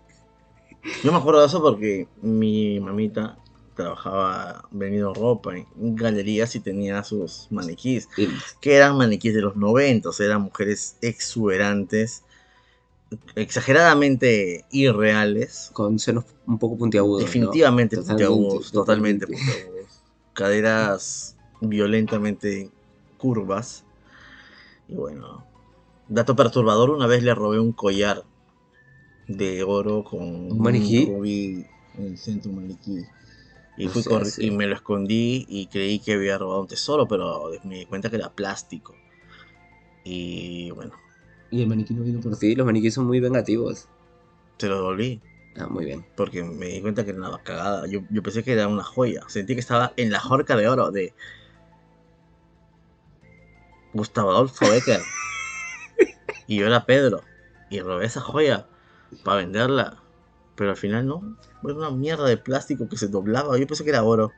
yo 1.03 1.13
me 1.13 1.19
acuerdo 1.19 1.41
de 1.41 1.47
eso 1.47 1.63
porque 1.63 2.09
mi 2.23 2.81
mamita 2.81 3.39
trabajaba 3.75 4.67
vendiendo 4.71 5.13
ropa 5.13 5.55
en 5.57 5.67
galerías 5.97 6.55
y 6.57 6.61
tenía 6.61 7.05
sus 7.05 7.47
maniquís, 7.51 8.09
que 8.61 8.75
eran 8.75 8.97
maniquís 8.97 9.35
de 9.35 9.43
los 9.43 9.57
90, 9.57 10.11
eran 10.21 10.43
mujeres 10.43 10.97
exuberantes, 11.03 12.25
exageradamente 13.35 14.65
irreales, 14.71 15.71
Con 15.73 15.99
senos 15.99 16.25
un 16.47 16.59
poco 16.59 16.77
puntiagudos. 16.79 17.23
definitivamente 17.25 17.99
puntiagudos, 17.99 18.73
totalmente 18.73 19.27
totalmente. 19.27 19.53
puntiagudos, 19.53 20.03
caderas 20.33 21.37
violentamente 21.61 22.71
curvas. 23.19 23.85
Y 24.89 24.95
bueno, 24.95 25.45
dato 26.09 26.35
perturbador, 26.35 26.91
una 26.91 27.07
vez 27.07 27.23
le 27.23 27.35
robé 27.35 27.61
un 27.61 27.73
collar 27.73 28.25
de 29.29 29.63
oro 29.65 30.05
con 30.05 30.53
¿Un 30.53 30.61
maniquí? 30.61 31.07
rubí 31.07 31.67
en 31.99 32.07
el 32.07 32.19
centro 32.19 32.51
un 32.51 32.57
maniquí. 32.63 33.05
Y, 33.77 33.89
fui 33.89 34.03
sea, 34.03 34.25
sí. 34.25 34.47
y 34.47 34.51
me 34.51 34.67
lo 34.67 34.75
escondí 34.75 35.45
y 35.49 35.67
creí 35.67 35.99
que 35.99 36.15
había 36.15 36.39
robado 36.39 36.63
un 36.63 36.69
tesoro, 36.69 37.07
pero 37.09 37.51
me 37.65 37.77
di 37.81 37.87
cuenta 37.87 38.09
que 38.11 38.17
era 38.17 38.33
plástico. 38.33 38.95
Y 40.05 40.71
bueno, 40.71 40.93
Y 41.51 41.63
el 41.63 41.69
maniquí 41.69 41.95
no 41.95 42.03
vino 42.03 42.21
por 42.21 42.39
ti. 42.39 42.55
Los 42.55 42.67
maniquíes 42.67 42.95
son 42.95 43.07
muy 43.07 43.21
vengativos. 43.21 43.89
se 44.59 44.69
lo 44.69 44.77
devolví. 44.77 45.21
Ah, 45.57 45.67
muy 45.69 45.85
bien. 45.85 46.07
Porque 46.17 46.43
me 46.45 46.67
di 46.67 46.81
cuenta 46.81 47.05
que 47.05 47.11
era 47.11 47.19
una 47.19 47.43
cagada. 47.43 47.87
Yo, 47.87 48.01
yo 48.11 48.23
pensé 48.23 48.43
que 48.43 48.53
era 48.53 48.69
una 48.69 48.85
joya. 48.85 49.23
Sentí 49.29 49.55
que 49.55 49.61
estaba 49.61 49.93
en 49.97 50.11
la 50.13 50.23
horca 50.23 50.57
de 50.57 50.69
oro 50.69 50.91
de 50.91 51.15
Gustavo 53.93 54.31
Adolfo 54.31 54.67
Becker. 54.71 55.01
y 56.47 56.57
yo 56.57 56.67
era 56.67 56.87
Pedro. 56.87 57.23
Y 57.71 57.81
robé 57.81 58.07
esa 58.07 58.21
joya 58.21 58.67
para 59.25 59.39
venderla. 59.39 60.03
Pero 60.55 60.71
al 60.71 60.77
final 60.77 61.07
no. 61.07 61.37
Fue 61.63 61.73
una 61.73 61.91
mierda 61.91 62.27
de 62.27 62.37
plástico 62.37 62.89
que 62.89 62.97
se 62.97 63.09
doblaba. 63.09 63.59
Yo 63.59 63.67
pensé 63.67 63.85
que 63.85 63.91
era 63.91 64.03
oro. 64.03 64.33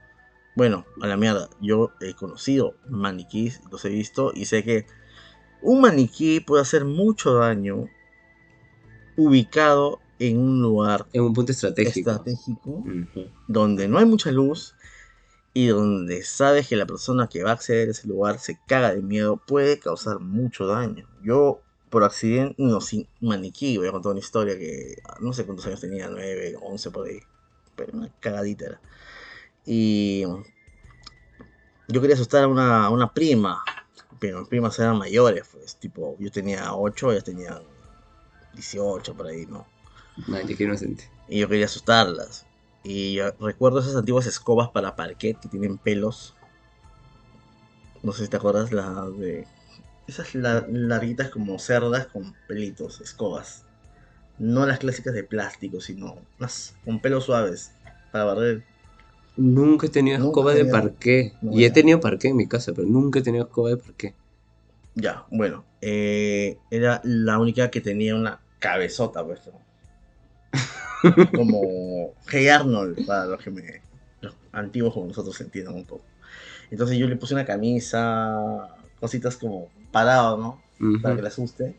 Bueno, 0.56 0.84
a 1.00 1.06
la 1.06 1.16
mierda. 1.16 1.48
Yo 1.60 1.92
he 2.00 2.14
conocido 2.14 2.74
maniquís, 2.88 3.60
los 3.70 3.84
he 3.84 3.90
visto 3.90 4.32
y 4.34 4.46
sé 4.46 4.64
que 4.64 4.86
un 5.62 5.80
maniquí 5.80 6.40
puede 6.40 6.62
hacer 6.62 6.84
mucho 6.84 7.34
daño 7.34 7.86
ubicado 9.16 10.00
en 10.18 10.38
un 10.38 10.62
lugar 10.62 11.06
En 11.12 11.22
un 11.22 11.32
punto 11.32 11.52
estratégico. 11.52 12.10
estratégico 12.10 12.84
donde 13.46 13.88
no 13.88 13.98
hay 13.98 14.04
mucha 14.04 14.32
luz 14.32 14.74
y 15.54 15.68
donde 15.68 16.22
sabes 16.22 16.68
que 16.68 16.76
la 16.76 16.86
persona 16.86 17.28
que 17.28 17.42
va 17.42 17.50
a 17.50 17.54
acceder 17.54 17.88
a 17.88 17.90
ese 17.90 18.06
lugar 18.06 18.38
se 18.38 18.58
caga 18.66 18.94
de 18.94 19.02
miedo, 19.02 19.38
puede 19.44 19.80
causar 19.80 20.20
mucho 20.20 20.66
daño. 20.66 21.08
Yo, 21.22 21.62
por 21.90 22.04
accidente, 22.04 22.54
no, 22.58 22.80
sin 22.80 23.08
maniquí, 23.20 23.76
voy 23.78 23.88
a 23.88 23.92
contar 23.92 24.12
una 24.12 24.20
historia 24.20 24.58
que 24.58 24.96
no 25.20 25.32
sé 25.32 25.44
cuántos 25.44 25.66
años 25.66 25.80
tenía, 25.80 26.08
9, 26.08 26.56
11 26.60 26.90
por 26.90 27.06
ahí, 27.06 27.20
pero 27.76 27.96
una 27.96 28.08
cagadita 28.20 28.66
era. 28.66 28.80
Y 29.64 30.24
yo 31.88 32.00
quería 32.00 32.14
asustar 32.14 32.44
a 32.44 32.48
una, 32.48 32.86
a 32.86 32.90
una 32.90 33.12
prima, 33.12 33.62
pero 34.18 34.40
mis 34.40 34.48
primas 34.48 34.78
eran 34.78 34.98
mayores, 34.98 35.44
pues, 35.52 35.76
tipo, 35.76 36.16
yo 36.18 36.30
tenía 36.30 36.74
8, 36.74 37.12
ellas 37.12 37.24
tenían 37.24 37.62
18 38.54 39.14
por 39.14 39.26
ahí, 39.26 39.46
¿no? 39.46 39.66
Man, 40.26 40.46
qué 40.46 40.64
inocente. 40.64 41.10
y 41.28 41.38
yo 41.40 41.48
quería 41.48 41.66
asustarlas. 41.66 42.46
Y 42.82 43.14
yo 43.14 43.30
recuerdo 43.40 43.80
esas 43.80 43.96
antiguas 43.96 44.26
escobas 44.26 44.70
para 44.70 44.96
parquet 44.96 45.38
que 45.38 45.48
tienen 45.48 45.78
pelos. 45.78 46.34
No 48.02 48.12
sé 48.12 48.24
si 48.24 48.30
te 48.30 48.36
acuerdas, 48.36 48.72
las 48.72 49.16
de. 49.18 49.46
Esas 50.08 50.34
la- 50.34 50.66
larguitas 50.68 51.28
como 51.30 51.58
cerdas 51.58 52.06
con 52.06 52.34
pelitos, 52.48 53.00
escobas. 53.00 53.64
No 54.38 54.66
las 54.66 54.78
clásicas 54.78 55.14
de 55.14 55.22
plástico, 55.24 55.80
sino 55.80 56.16
unas 56.38 56.74
con 56.84 57.00
pelos 57.00 57.24
suaves 57.24 57.72
para 58.10 58.24
barrer. 58.24 58.62
Nunca 59.36 59.86
he 59.86 59.90
tenido 59.90 60.18
Nunca 60.18 60.30
escoba 60.30 60.52
he 60.54 60.64
de 60.64 60.64
parqué. 60.64 61.32
No, 61.42 61.52
y 61.52 61.64
he 61.64 61.70
tenido 61.70 62.00
parqué 62.00 62.28
en 62.28 62.36
mi 62.36 62.46
casa, 62.48 62.72
pero 62.74 62.88
nunca 62.88 63.18
he 63.18 63.22
tenido 63.22 63.44
escoba 63.44 63.70
de 63.70 63.76
parqué. 63.76 64.14
Ya, 64.94 65.26
bueno. 65.30 65.64
eh, 65.80 66.56
era 66.70 67.00
la 67.04 67.38
única 67.38 67.70
que 67.70 67.80
tenía 67.80 68.16
una 68.16 68.40
cabezota, 68.58 69.24
pues. 69.24 69.40
como 71.34 72.14
Hey 72.28 72.48
Arnold, 72.48 73.06
para 73.06 73.26
los 73.26 73.42
que 73.42 73.50
me. 73.50 73.82
los 74.22 74.34
antiguos 74.52 74.94
como 74.94 75.06
nosotros 75.06 75.40
entiendan 75.40 75.74
un 75.74 75.84
poco. 75.84 76.02
Entonces 76.70 76.98
yo 76.98 77.06
le 77.06 77.16
puse 77.16 77.34
una 77.34 77.44
camisa, 77.44 78.68
cositas 79.00 79.36
como 79.36 79.68
parado, 79.92 80.36
¿no? 80.36 81.00
Para 81.02 81.16
que 81.16 81.22
la 81.22 81.28
asuste. 81.28 81.76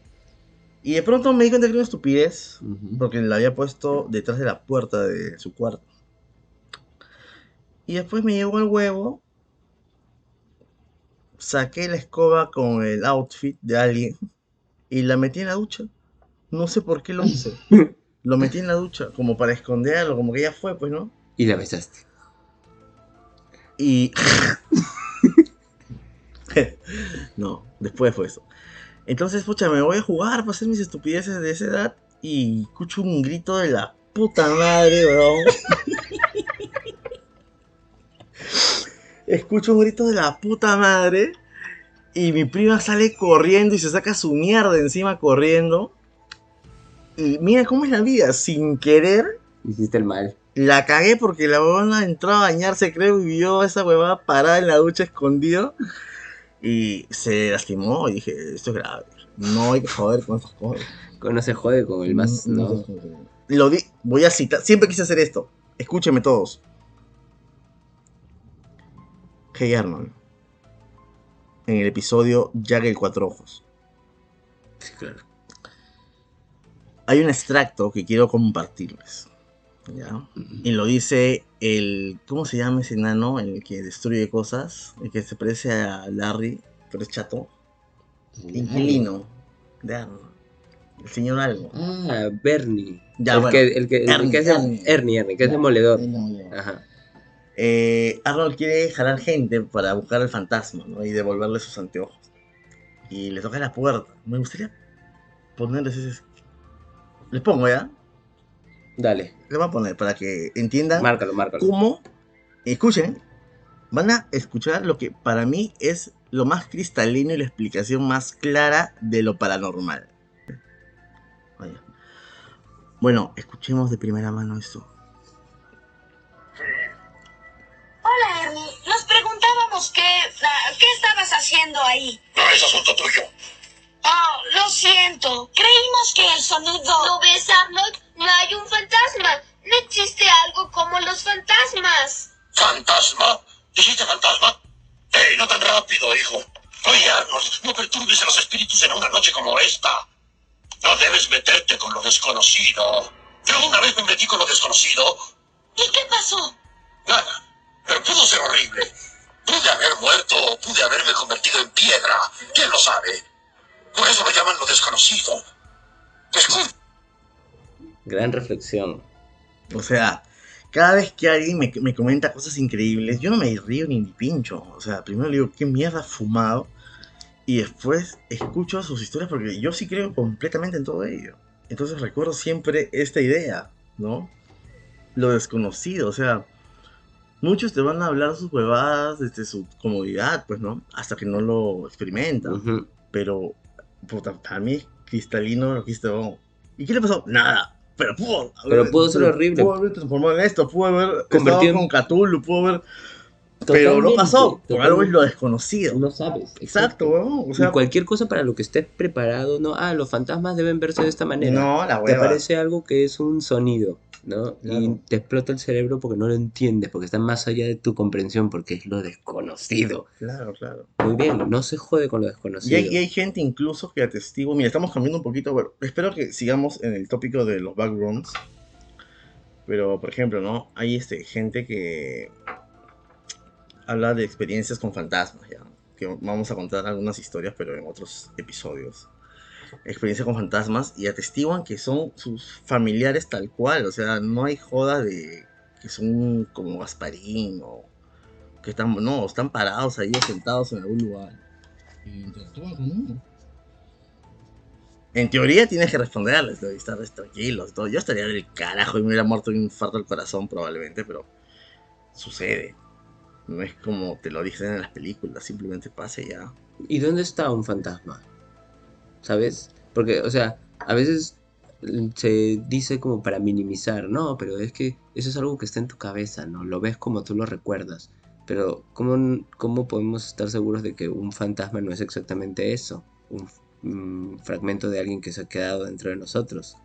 Y 0.81 0.93
de 0.93 1.03
pronto 1.03 1.33
me 1.33 1.43
di 1.43 1.49
cuenta 1.49 1.67
que 1.67 1.71
era 1.71 1.79
una 1.79 1.83
estupidez, 1.83 2.59
porque 2.97 3.21
la 3.21 3.35
había 3.35 3.55
puesto 3.55 4.07
detrás 4.09 4.39
de 4.39 4.45
la 4.45 4.61
puerta 4.61 5.01
de 5.05 5.37
su 5.37 5.53
cuarto. 5.53 5.83
Y 7.85 7.95
después 7.95 8.23
me 8.23 8.33
llegó 8.33 8.59
el 8.59 8.65
huevo, 8.65 9.21
saqué 11.37 11.87
la 11.87 11.95
escoba 11.95 12.51
con 12.51 12.85
el 12.85 13.03
outfit 13.05 13.57
de 13.61 13.77
alguien 13.77 14.17
y 14.89 15.01
la 15.01 15.17
metí 15.17 15.41
en 15.41 15.47
la 15.47 15.53
ducha. 15.53 15.85
No 16.51 16.67
sé 16.67 16.81
por 16.81 17.03
qué 17.03 17.13
lo 17.13 17.25
hice. 17.25 17.53
Lo 18.21 18.37
metí 18.37 18.59
en 18.59 18.67
la 18.67 18.73
ducha, 18.73 19.11
como 19.15 19.37
para 19.37 19.53
esconderlo, 19.53 20.17
como 20.17 20.33
que 20.33 20.41
ya 20.41 20.51
fue, 20.51 20.77
pues, 20.77 20.91
¿no? 20.91 21.09
Y 21.37 21.45
la 21.45 21.55
besaste. 21.55 21.99
Y. 23.77 24.11
no, 27.37 27.65
después 27.79 28.15
fue 28.15 28.27
eso. 28.27 28.43
Entonces, 29.05 29.43
pucha, 29.43 29.69
me 29.69 29.81
voy 29.81 29.97
a 29.97 30.01
jugar 30.01 30.41
para 30.41 30.51
hacer 30.51 30.67
mis 30.67 30.79
estupideces 30.79 31.41
de 31.41 31.51
esa 31.51 31.65
edad 31.65 31.95
y 32.21 32.63
escucho 32.63 33.01
un 33.01 33.21
grito 33.21 33.57
de 33.57 33.71
la 33.71 33.95
puta 34.13 34.47
madre, 34.49 35.05
weón. 35.05 35.45
escucho 39.27 39.73
un 39.73 39.81
grito 39.81 40.07
de 40.07 40.15
la 40.15 40.39
puta 40.39 40.75
madre 40.75 41.33
y 42.13 42.31
mi 42.31 42.45
prima 42.45 42.79
sale 42.79 43.15
corriendo 43.15 43.75
y 43.75 43.79
se 43.79 43.89
saca 43.89 44.13
su 44.13 44.33
mierda 44.33 44.77
encima 44.77 45.19
corriendo. 45.19 45.93
Y 47.17 47.37
mira 47.39 47.65
cómo 47.65 47.85
es 47.85 47.91
la 47.91 48.01
vida, 48.01 48.33
sin 48.33 48.77
querer 48.77 49.39
Hiciste 49.67 49.97
el 49.97 50.05
mal. 50.05 50.35
la 50.55 50.85
cagué 50.85 51.17
porque 51.17 51.47
la 51.47 51.61
huevona 51.61 52.03
entró 52.03 52.31
a 52.31 52.39
bañarse, 52.39 52.93
creo, 52.93 53.19
y 53.19 53.25
vio 53.25 53.61
a 53.61 53.65
esa 53.65 53.83
huevada 53.83 54.23
parada 54.25 54.57
en 54.57 54.67
la 54.67 54.77
ducha 54.77 55.03
escondido. 55.03 55.75
Y 56.61 57.05
se 57.09 57.51
lastimó 57.51 58.09
y 58.09 58.15
dije, 58.15 58.55
esto 58.55 58.71
es 58.71 58.77
grave. 58.77 59.05
No 59.37 59.73
hay 59.73 59.81
que 59.81 59.87
joder 59.87 60.25
con 60.25 60.37
estas 60.37 60.53
cosas. 60.53 60.85
No 61.21 61.41
se 61.41 61.53
jode 61.53 61.85
con 61.85 62.05
el 62.05 62.15
más. 62.15 62.47
No, 62.47 62.69
No. 62.69 62.85
Lo 63.47 63.69
di, 63.69 63.79
voy 64.03 64.25
a 64.25 64.29
citar, 64.29 64.61
siempre 64.61 64.87
quise 64.87 65.01
hacer 65.01 65.17
esto. 65.17 65.49
Escúcheme 65.77 66.21
todos. 66.21 66.61
Hey 69.55 69.73
Arnold. 69.73 70.11
En 71.65 71.77
el 71.77 71.87
episodio 71.87 72.51
Jack 72.53 72.83
el 72.85 72.97
Cuatro 72.97 73.27
Ojos. 73.27 73.63
Sí, 74.79 74.93
claro. 74.97 75.19
Hay 77.07 77.21
un 77.21 77.29
extracto 77.29 77.91
que 77.91 78.05
quiero 78.05 78.27
compartirles. 78.27 79.28
¿Ya? 79.95 80.27
Y 80.63 80.71
lo 80.71 80.85
dice 80.85 81.43
el. 81.59 82.19
¿Cómo 82.27 82.45
se 82.45 82.57
llama 82.57 82.81
ese 82.81 82.93
enano? 82.95 83.39
El 83.39 83.63
que 83.63 83.81
destruye 83.81 84.29
cosas. 84.29 84.95
El 85.03 85.11
que 85.11 85.21
se 85.21 85.35
parece 85.35 85.71
a 85.73 86.07
Larry, 86.09 86.59
pero 86.91 87.03
es 87.03 87.09
chato. 87.09 87.47
Inquilino 88.47 89.25
de 89.81 89.95
Arnold. 89.95 90.29
El 91.03 91.09
señor 91.09 91.39
algo. 91.39 91.71
Ah, 91.73 92.29
Bernie. 92.43 93.01
Ya, 93.19 93.33
el, 93.35 93.39
bueno. 93.39 93.51
que, 93.51 93.67
el, 93.67 93.87
que, 93.87 94.03
el 94.03 94.09
Ernie, 94.09 94.31
que 94.31 94.37
es 94.39 94.47
Ernie. 94.47 94.83
Ernie, 94.85 95.17
Ernie, 95.19 95.37
que 95.37 95.43
es 95.45 95.49
Ya, 95.49 95.53
demoledor. 95.53 95.99
es 95.99 96.05
demoledor. 96.11 96.57
Ajá. 96.57 96.83
Eh, 97.57 98.21
Arnold 98.23 98.55
quiere 98.55 98.89
jalar 98.91 99.19
gente 99.19 99.61
para 99.61 99.93
buscar 99.93 100.21
al 100.21 100.29
fantasma 100.29 100.85
¿no? 100.87 101.03
y 101.05 101.11
devolverle 101.11 101.59
sus 101.59 101.77
anteojos. 101.77 102.17
Y 103.09 103.31
le 103.31 103.41
toca 103.41 103.59
la 103.59 103.71
puerta. 103.73 104.13
Me 104.25 104.37
gustaría 104.37 104.71
ponerles 105.57 105.97
ese. 105.97 106.21
Les 107.31 107.41
pongo 107.41 107.67
ya. 107.67 107.89
Dale, 108.99 109.33
Les 109.47 109.57
voy 109.57 109.65
a 109.65 109.71
poner 109.71 109.95
para 109.95 110.13
que 110.13 110.51
entiendan 110.55 111.01
márcalo, 111.01 111.31
márcalo. 111.31 111.65
cómo, 111.65 112.01
escuchen, 112.65 113.23
van 113.91 114.11
a 114.11 114.27
escuchar 114.33 114.85
lo 114.85 114.97
que 114.97 115.09
para 115.09 115.45
mí 115.45 115.73
es 115.79 116.11
lo 116.31 116.43
más 116.43 116.67
cristalino 116.67 117.33
y 117.33 117.37
la 117.37 117.45
explicación 117.45 118.05
más 118.05 118.33
clara 118.33 118.93
de 118.99 119.23
lo 119.23 119.37
paranormal. 119.37 120.09
Vaya. 121.57 121.81
Bueno, 122.99 123.33
escuchemos 123.37 123.89
de 123.89 123.97
primera 123.97 124.33
mano 124.33 124.59
esto. 124.59 124.85
Hola, 128.03 128.43
Ernie. 128.43 128.71
Nos 128.85 129.03
preguntábamos 129.03 129.91
qué, 129.91 130.01
ah, 130.01 130.71
qué 130.77 130.85
estabas 130.97 131.31
haciendo 131.31 131.81
ahí. 131.83 132.19
No 132.35 132.43
es 132.49 132.63
asunto 132.65 132.93
tuyo. 132.97 133.21
Oh, 134.03 134.41
lo 134.53 134.69
siento. 134.69 135.49
Creímos 135.53 136.13
que 136.15 136.33
el 136.33 136.41
sonido... 136.41 137.05
¿Lo 137.05 137.19
ves, 137.19 137.49
Arnold? 137.49 137.97
No 138.15 138.25
hay 138.25 138.53
un 138.53 138.67
fantasma. 138.67 139.41
No 139.65 139.77
existe 139.85 140.25
algo 140.45 140.69
¿Fantasma? 143.09 143.41
¿Dijiste 143.73 144.05
fantasma? 144.05 144.61
¡Ey, 145.13 145.37
no 145.37 145.47
tan 145.47 145.61
rápido, 145.61 146.15
hijo! 146.15 146.43
Oye, 146.85 147.09
Arnold, 147.09 147.45
no 147.63 147.73
perturbes 147.73 148.21
a 148.21 148.25
los 148.25 148.37
espíritus 148.37 148.81
en 148.83 148.91
una 148.93 149.09
noche 149.09 149.31
como 149.31 149.57
esta. 149.59 150.07
No 150.83 150.95
debes 150.97 151.29
meterte 151.29 151.77
con 151.77 151.93
lo 151.93 152.01
desconocido. 152.01 153.11
Yo 153.45 153.67
una 153.67 153.79
vez 153.81 153.95
me 153.97 154.03
metí 154.03 154.25
con 154.27 154.39
lo 154.39 154.45
desconocido. 154.45 155.17
¿Y 155.75 155.91
qué 155.91 156.05
pasó? 156.09 156.55
Nada. 157.07 157.43
Pero 157.85 158.03
pudo 158.03 158.25
ser 158.25 158.39
horrible. 158.39 158.93
Pude 159.45 159.69
haber 159.69 159.95
muerto 159.97 160.35
o 160.37 160.59
pude 160.59 160.83
haberme 160.83 161.13
convertido 161.13 161.59
en 161.59 161.69
piedra. 161.71 162.31
¿Quién 162.53 162.69
lo 162.69 162.77
sabe? 162.77 163.23
Por 163.95 164.07
eso 164.07 164.23
lo 164.23 164.31
llaman 164.31 164.57
lo 164.57 164.65
desconocido. 164.65 165.43
Escucha. 166.33 166.75
Gran 168.05 168.31
reflexión. 168.31 169.03
O 169.75 169.83
sea, 169.83 170.23
cada 170.71 170.95
vez 170.95 171.11
que 171.13 171.29
alguien 171.29 171.57
me, 171.57 171.71
me 171.81 171.95
comenta 171.95 172.31
cosas 172.31 172.57
increíbles, 172.57 173.19
yo 173.19 173.29
no 173.29 173.37
me 173.37 173.55
río 173.55 173.87
ni 173.87 173.99
ni 173.99 174.11
pincho. 174.11 174.63
O 174.75 174.81
sea, 174.81 175.03
primero 175.03 175.29
le 175.29 175.37
digo, 175.37 175.51
¿qué 175.55 175.65
mierda 175.65 176.03
fumado? 176.03 176.67
Y 177.45 177.57
después 177.57 178.19
escucho 178.29 178.83
sus 178.83 179.01
historias 179.01 179.29
porque 179.29 179.59
yo 179.59 179.71
sí 179.71 179.87
creo 179.87 180.13
completamente 180.13 180.77
en 180.77 180.83
todo 180.83 181.03
ello. 181.03 181.35
Entonces 181.69 181.99
recuerdo 181.99 182.33
siempre 182.33 182.89
esta 182.91 183.21
idea, 183.21 183.71
¿no? 183.97 184.29
Lo 185.15 185.31
desconocido, 185.31 186.07
o 186.07 186.11
sea, 186.11 186.45
muchos 187.41 187.73
te 187.73 187.81
van 187.81 188.01
a 188.01 188.07
hablar 188.07 188.35
sus 188.35 188.51
huevadas 188.51 189.19
desde 189.19 189.45
su 189.45 189.67
comodidad, 189.81 190.45
pues, 190.47 190.59
¿no? 190.59 190.81
Hasta 190.93 191.15
que 191.15 191.25
no 191.25 191.41
lo 191.41 191.87
experimentan. 191.87 192.53
Ujú. 192.53 192.87
Pero, 193.11 193.53
puta, 194.07 194.33
para 194.33 194.59
mí 194.59 194.83
cristalino 195.05 195.73
lo 195.73 195.83
que. 195.83 195.91
¿Y 196.77 196.85
qué 196.85 196.93
le 196.93 197.01
pasó? 197.01 197.23
Nada. 197.27 197.78
Pero 197.99 198.15
pudo. 198.15 198.53
Pero 198.67 198.89
pudo 198.89 199.09
ser 199.09 199.23
horrible. 199.23 199.61
Pudo 199.61 199.75
haber 199.75 199.93
transformado 199.93 200.39
en 200.39 200.45
esto, 200.45 200.67
pudo 200.69 200.85
haber 200.85 201.25
Convertido 201.29 201.75
con 201.75 201.87
Cthulhu, 201.89 202.41
pudo 202.41 202.67
haber. 202.67 202.81
Pero 203.67 204.01
no 204.01 204.13
pasó. 204.15 204.61
Por 204.69 204.81
algo 204.81 205.03
es 205.03 205.09
lo 205.09 205.21
desconocido. 205.21 205.99
No 205.99 206.09
sabes. 206.09 206.49
Exacto, 206.61 207.09
weón. 207.09 207.51
O 207.51 207.53
sea, 207.53 207.67
y 207.67 207.71
cualquier 207.71 208.05
cosa 208.05 208.27
para 208.27 208.41
lo 208.43 208.55
que 208.55 208.61
estés 208.61 208.85
preparado, 208.85 209.59
no, 209.59 209.75
ah, 209.75 209.93
los 209.93 210.09
fantasmas 210.09 210.55
deben 210.55 210.79
verse 210.79 211.01
de 211.01 211.09
esta 211.09 211.25
manera. 211.25 211.59
no, 211.59 211.85
la 211.85 212.01
te 212.01 212.13
hueva. 212.13 212.27
parece 212.27 212.55
algo 212.55 212.85
que 212.85 213.03
es 213.03 213.19
un 213.19 213.41
sonido, 213.41 213.97
¿no? 214.29 214.57
Y 214.63 214.95
te 215.07 215.17
explota 215.17 215.51
el 215.51 215.59
cerebro 215.59 215.99
porque 215.99 216.17
no 216.17 216.27
lo 216.27 216.33
entiendes, 216.33 216.89
porque 216.89 217.05
está 217.05 217.19
más 217.19 217.47
allá 217.47 217.65
de 217.65 217.75
tu 217.75 217.95
comprensión, 217.95 218.49
porque 218.49 218.75
es 218.75 218.85
lo 218.85 219.01
desconocido. 219.01 220.05
Claro, 220.19 220.53
claro. 220.53 220.87
Muy 221.03 221.15
bien, 221.15 221.49
no 221.49 221.63
se 221.63 221.77
jode 221.77 222.07
con 222.07 222.21
lo 222.21 222.27
Y 222.27 222.29
desconocido. 222.29 222.77
hay, 222.77 222.87
y 222.89 222.97
hay 222.97 223.07
gente 223.09 223.41
incluso 223.41 223.91
que 223.93 224.03
atestigua. 224.03 224.55
Mira, 224.55 224.67
estamos 224.67 224.93
cambiando 224.93 225.17
un 225.17 225.23
poquito. 225.23 225.53
Bueno, 225.53 225.73
espero 225.81 226.13
que 226.13 226.31
sigamos 226.31 226.81
en 226.83 226.93
el 226.93 227.07
tópico 227.09 227.43
de 227.43 227.59
los 227.59 227.75
backrooms. 227.75 228.31
Pero, 229.65 229.99
por 229.99 230.09
ejemplo, 230.09 230.41
¿no? 230.41 230.71
Hay 230.75 230.95
este, 230.95 231.23
gente 231.23 231.65
que 231.65 232.31
habla 233.85 234.13
de 234.13 234.23
experiencias 234.23 234.79
con 234.79 234.93
fantasmas, 234.93 235.49
¿ya? 235.49 235.59
Que 235.95 236.07
vamos 236.21 236.49
a 236.49 236.55
contar 236.55 236.87
algunas 236.87 237.19
historias, 237.19 237.53
pero 237.57 237.77
en 237.77 237.85
otros 237.85 238.31
episodios. 238.37 239.09
Experiencias 239.85 240.25
con 240.25 240.35
fantasmas 240.35 240.93
y 240.97 241.07
atestiguan 241.07 241.63
que 241.63 241.77
son 241.77 242.11
sus 242.15 242.61
familiares 242.65 243.29
tal 243.29 243.49
cual. 243.49 243.85
O 243.85 243.91
sea, 243.91 244.19
no 244.19 244.45
hay 244.45 244.57
joda 244.57 245.01
de 245.01 245.45
que 245.81 245.89
son 245.89 246.45
como 246.53 246.79
Gasparín 246.79 247.61
o 247.63 247.85
que 248.61 248.71
están, 248.71 248.95
no, 248.95 249.25
están 249.25 249.49
parados 249.49 249.99
ahí 249.99 250.11
sentados 250.25 250.73
en 250.73 250.79
algún 250.79 250.97
lugar. 250.97 251.33
Y. 252.05 252.25
En 255.13 255.29
teoría 255.29 255.65
tienes 255.67 255.89
que 255.89 255.97
responderles, 255.97 256.61
y 256.61 256.75
estar 256.75 256.97
tranquilos. 257.09 257.73
Todo. 257.73 257.87
Yo 257.87 257.99
estaría 257.99 258.27
del 258.27 258.45
carajo 258.53 258.97
y 258.97 259.01
me 259.01 259.07
hubiera 259.07 259.23
muerto 259.23 259.51
de 259.51 259.57
un 259.57 259.63
infarto 259.63 259.97
al 259.97 260.05
corazón 260.05 260.47
probablemente, 260.47 261.03
pero 261.03 261.25
sucede. 262.13 262.75
No 263.47 263.63
es 263.63 263.73
como 263.73 264.19
te 264.21 264.29
lo 264.29 264.43
dicen 264.43 264.75
en 264.75 264.81
las 264.81 264.91
películas, 264.91 265.43
simplemente 265.43 265.89
pasa 265.89 266.21
ya. 266.21 266.53
¿Y 266.87 266.99
dónde 266.99 267.23
está 267.23 267.49
un 267.49 267.63
fantasma? 267.63 268.21
¿Sabes? 269.21 269.71
Porque, 269.93 270.21
o 270.21 270.29
sea, 270.31 270.59
a 270.79 270.93
veces 270.93 271.35
mm, 271.81 272.09
se 272.15 272.61
dice 272.67 272.99
como 272.99 273.21
para 273.21 273.39
minimizar, 273.39 274.09
no, 274.09 274.37
pero 274.37 274.59
es 274.59 274.71
que 274.71 274.97
eso 275.15 275.29
es 275.29 275.37
algo 275.37 275.57
que 275.57 275.65
está 275.65 275.79
en 275.79 275.87
tu 275.87 275.97
cabeza, 275.97 276.45
¿no? 276.45 276.63
Lo 276.63 276.79
ves 276.79 276.97
como 276.97 277.23
tú 277.23 277.35
lo 277.35 277.45
recuerdas. 277.45 278.11
Pero, 278.47 278.83
¿cómo, 278.93 279.45
cómo 279.57 279.87
podemos 279.87 280.25
estar 280.25 280.49
seguros 280.49 280.81
de 280.81 280.95
que 280.95 281.07
un 281.09 281.31
fantasma 281.31 281.81
no 281.81 281.91
es 281.91 282.01
exactamente 282.01 282.73
eso? 282.73 283.03
Un, 283.29 283.47
un 283.83 284.39
fragmento 284.43 284.89
de 284.89 284.99
alguien 284.99 285.21
que 285.21 285.31
se 285.31 285.41
ha 285.41 285.45
quedado 285.45 285.85
dentro 285.85 286.09
de 286.09 286.15
nosotros. 286.15 286.75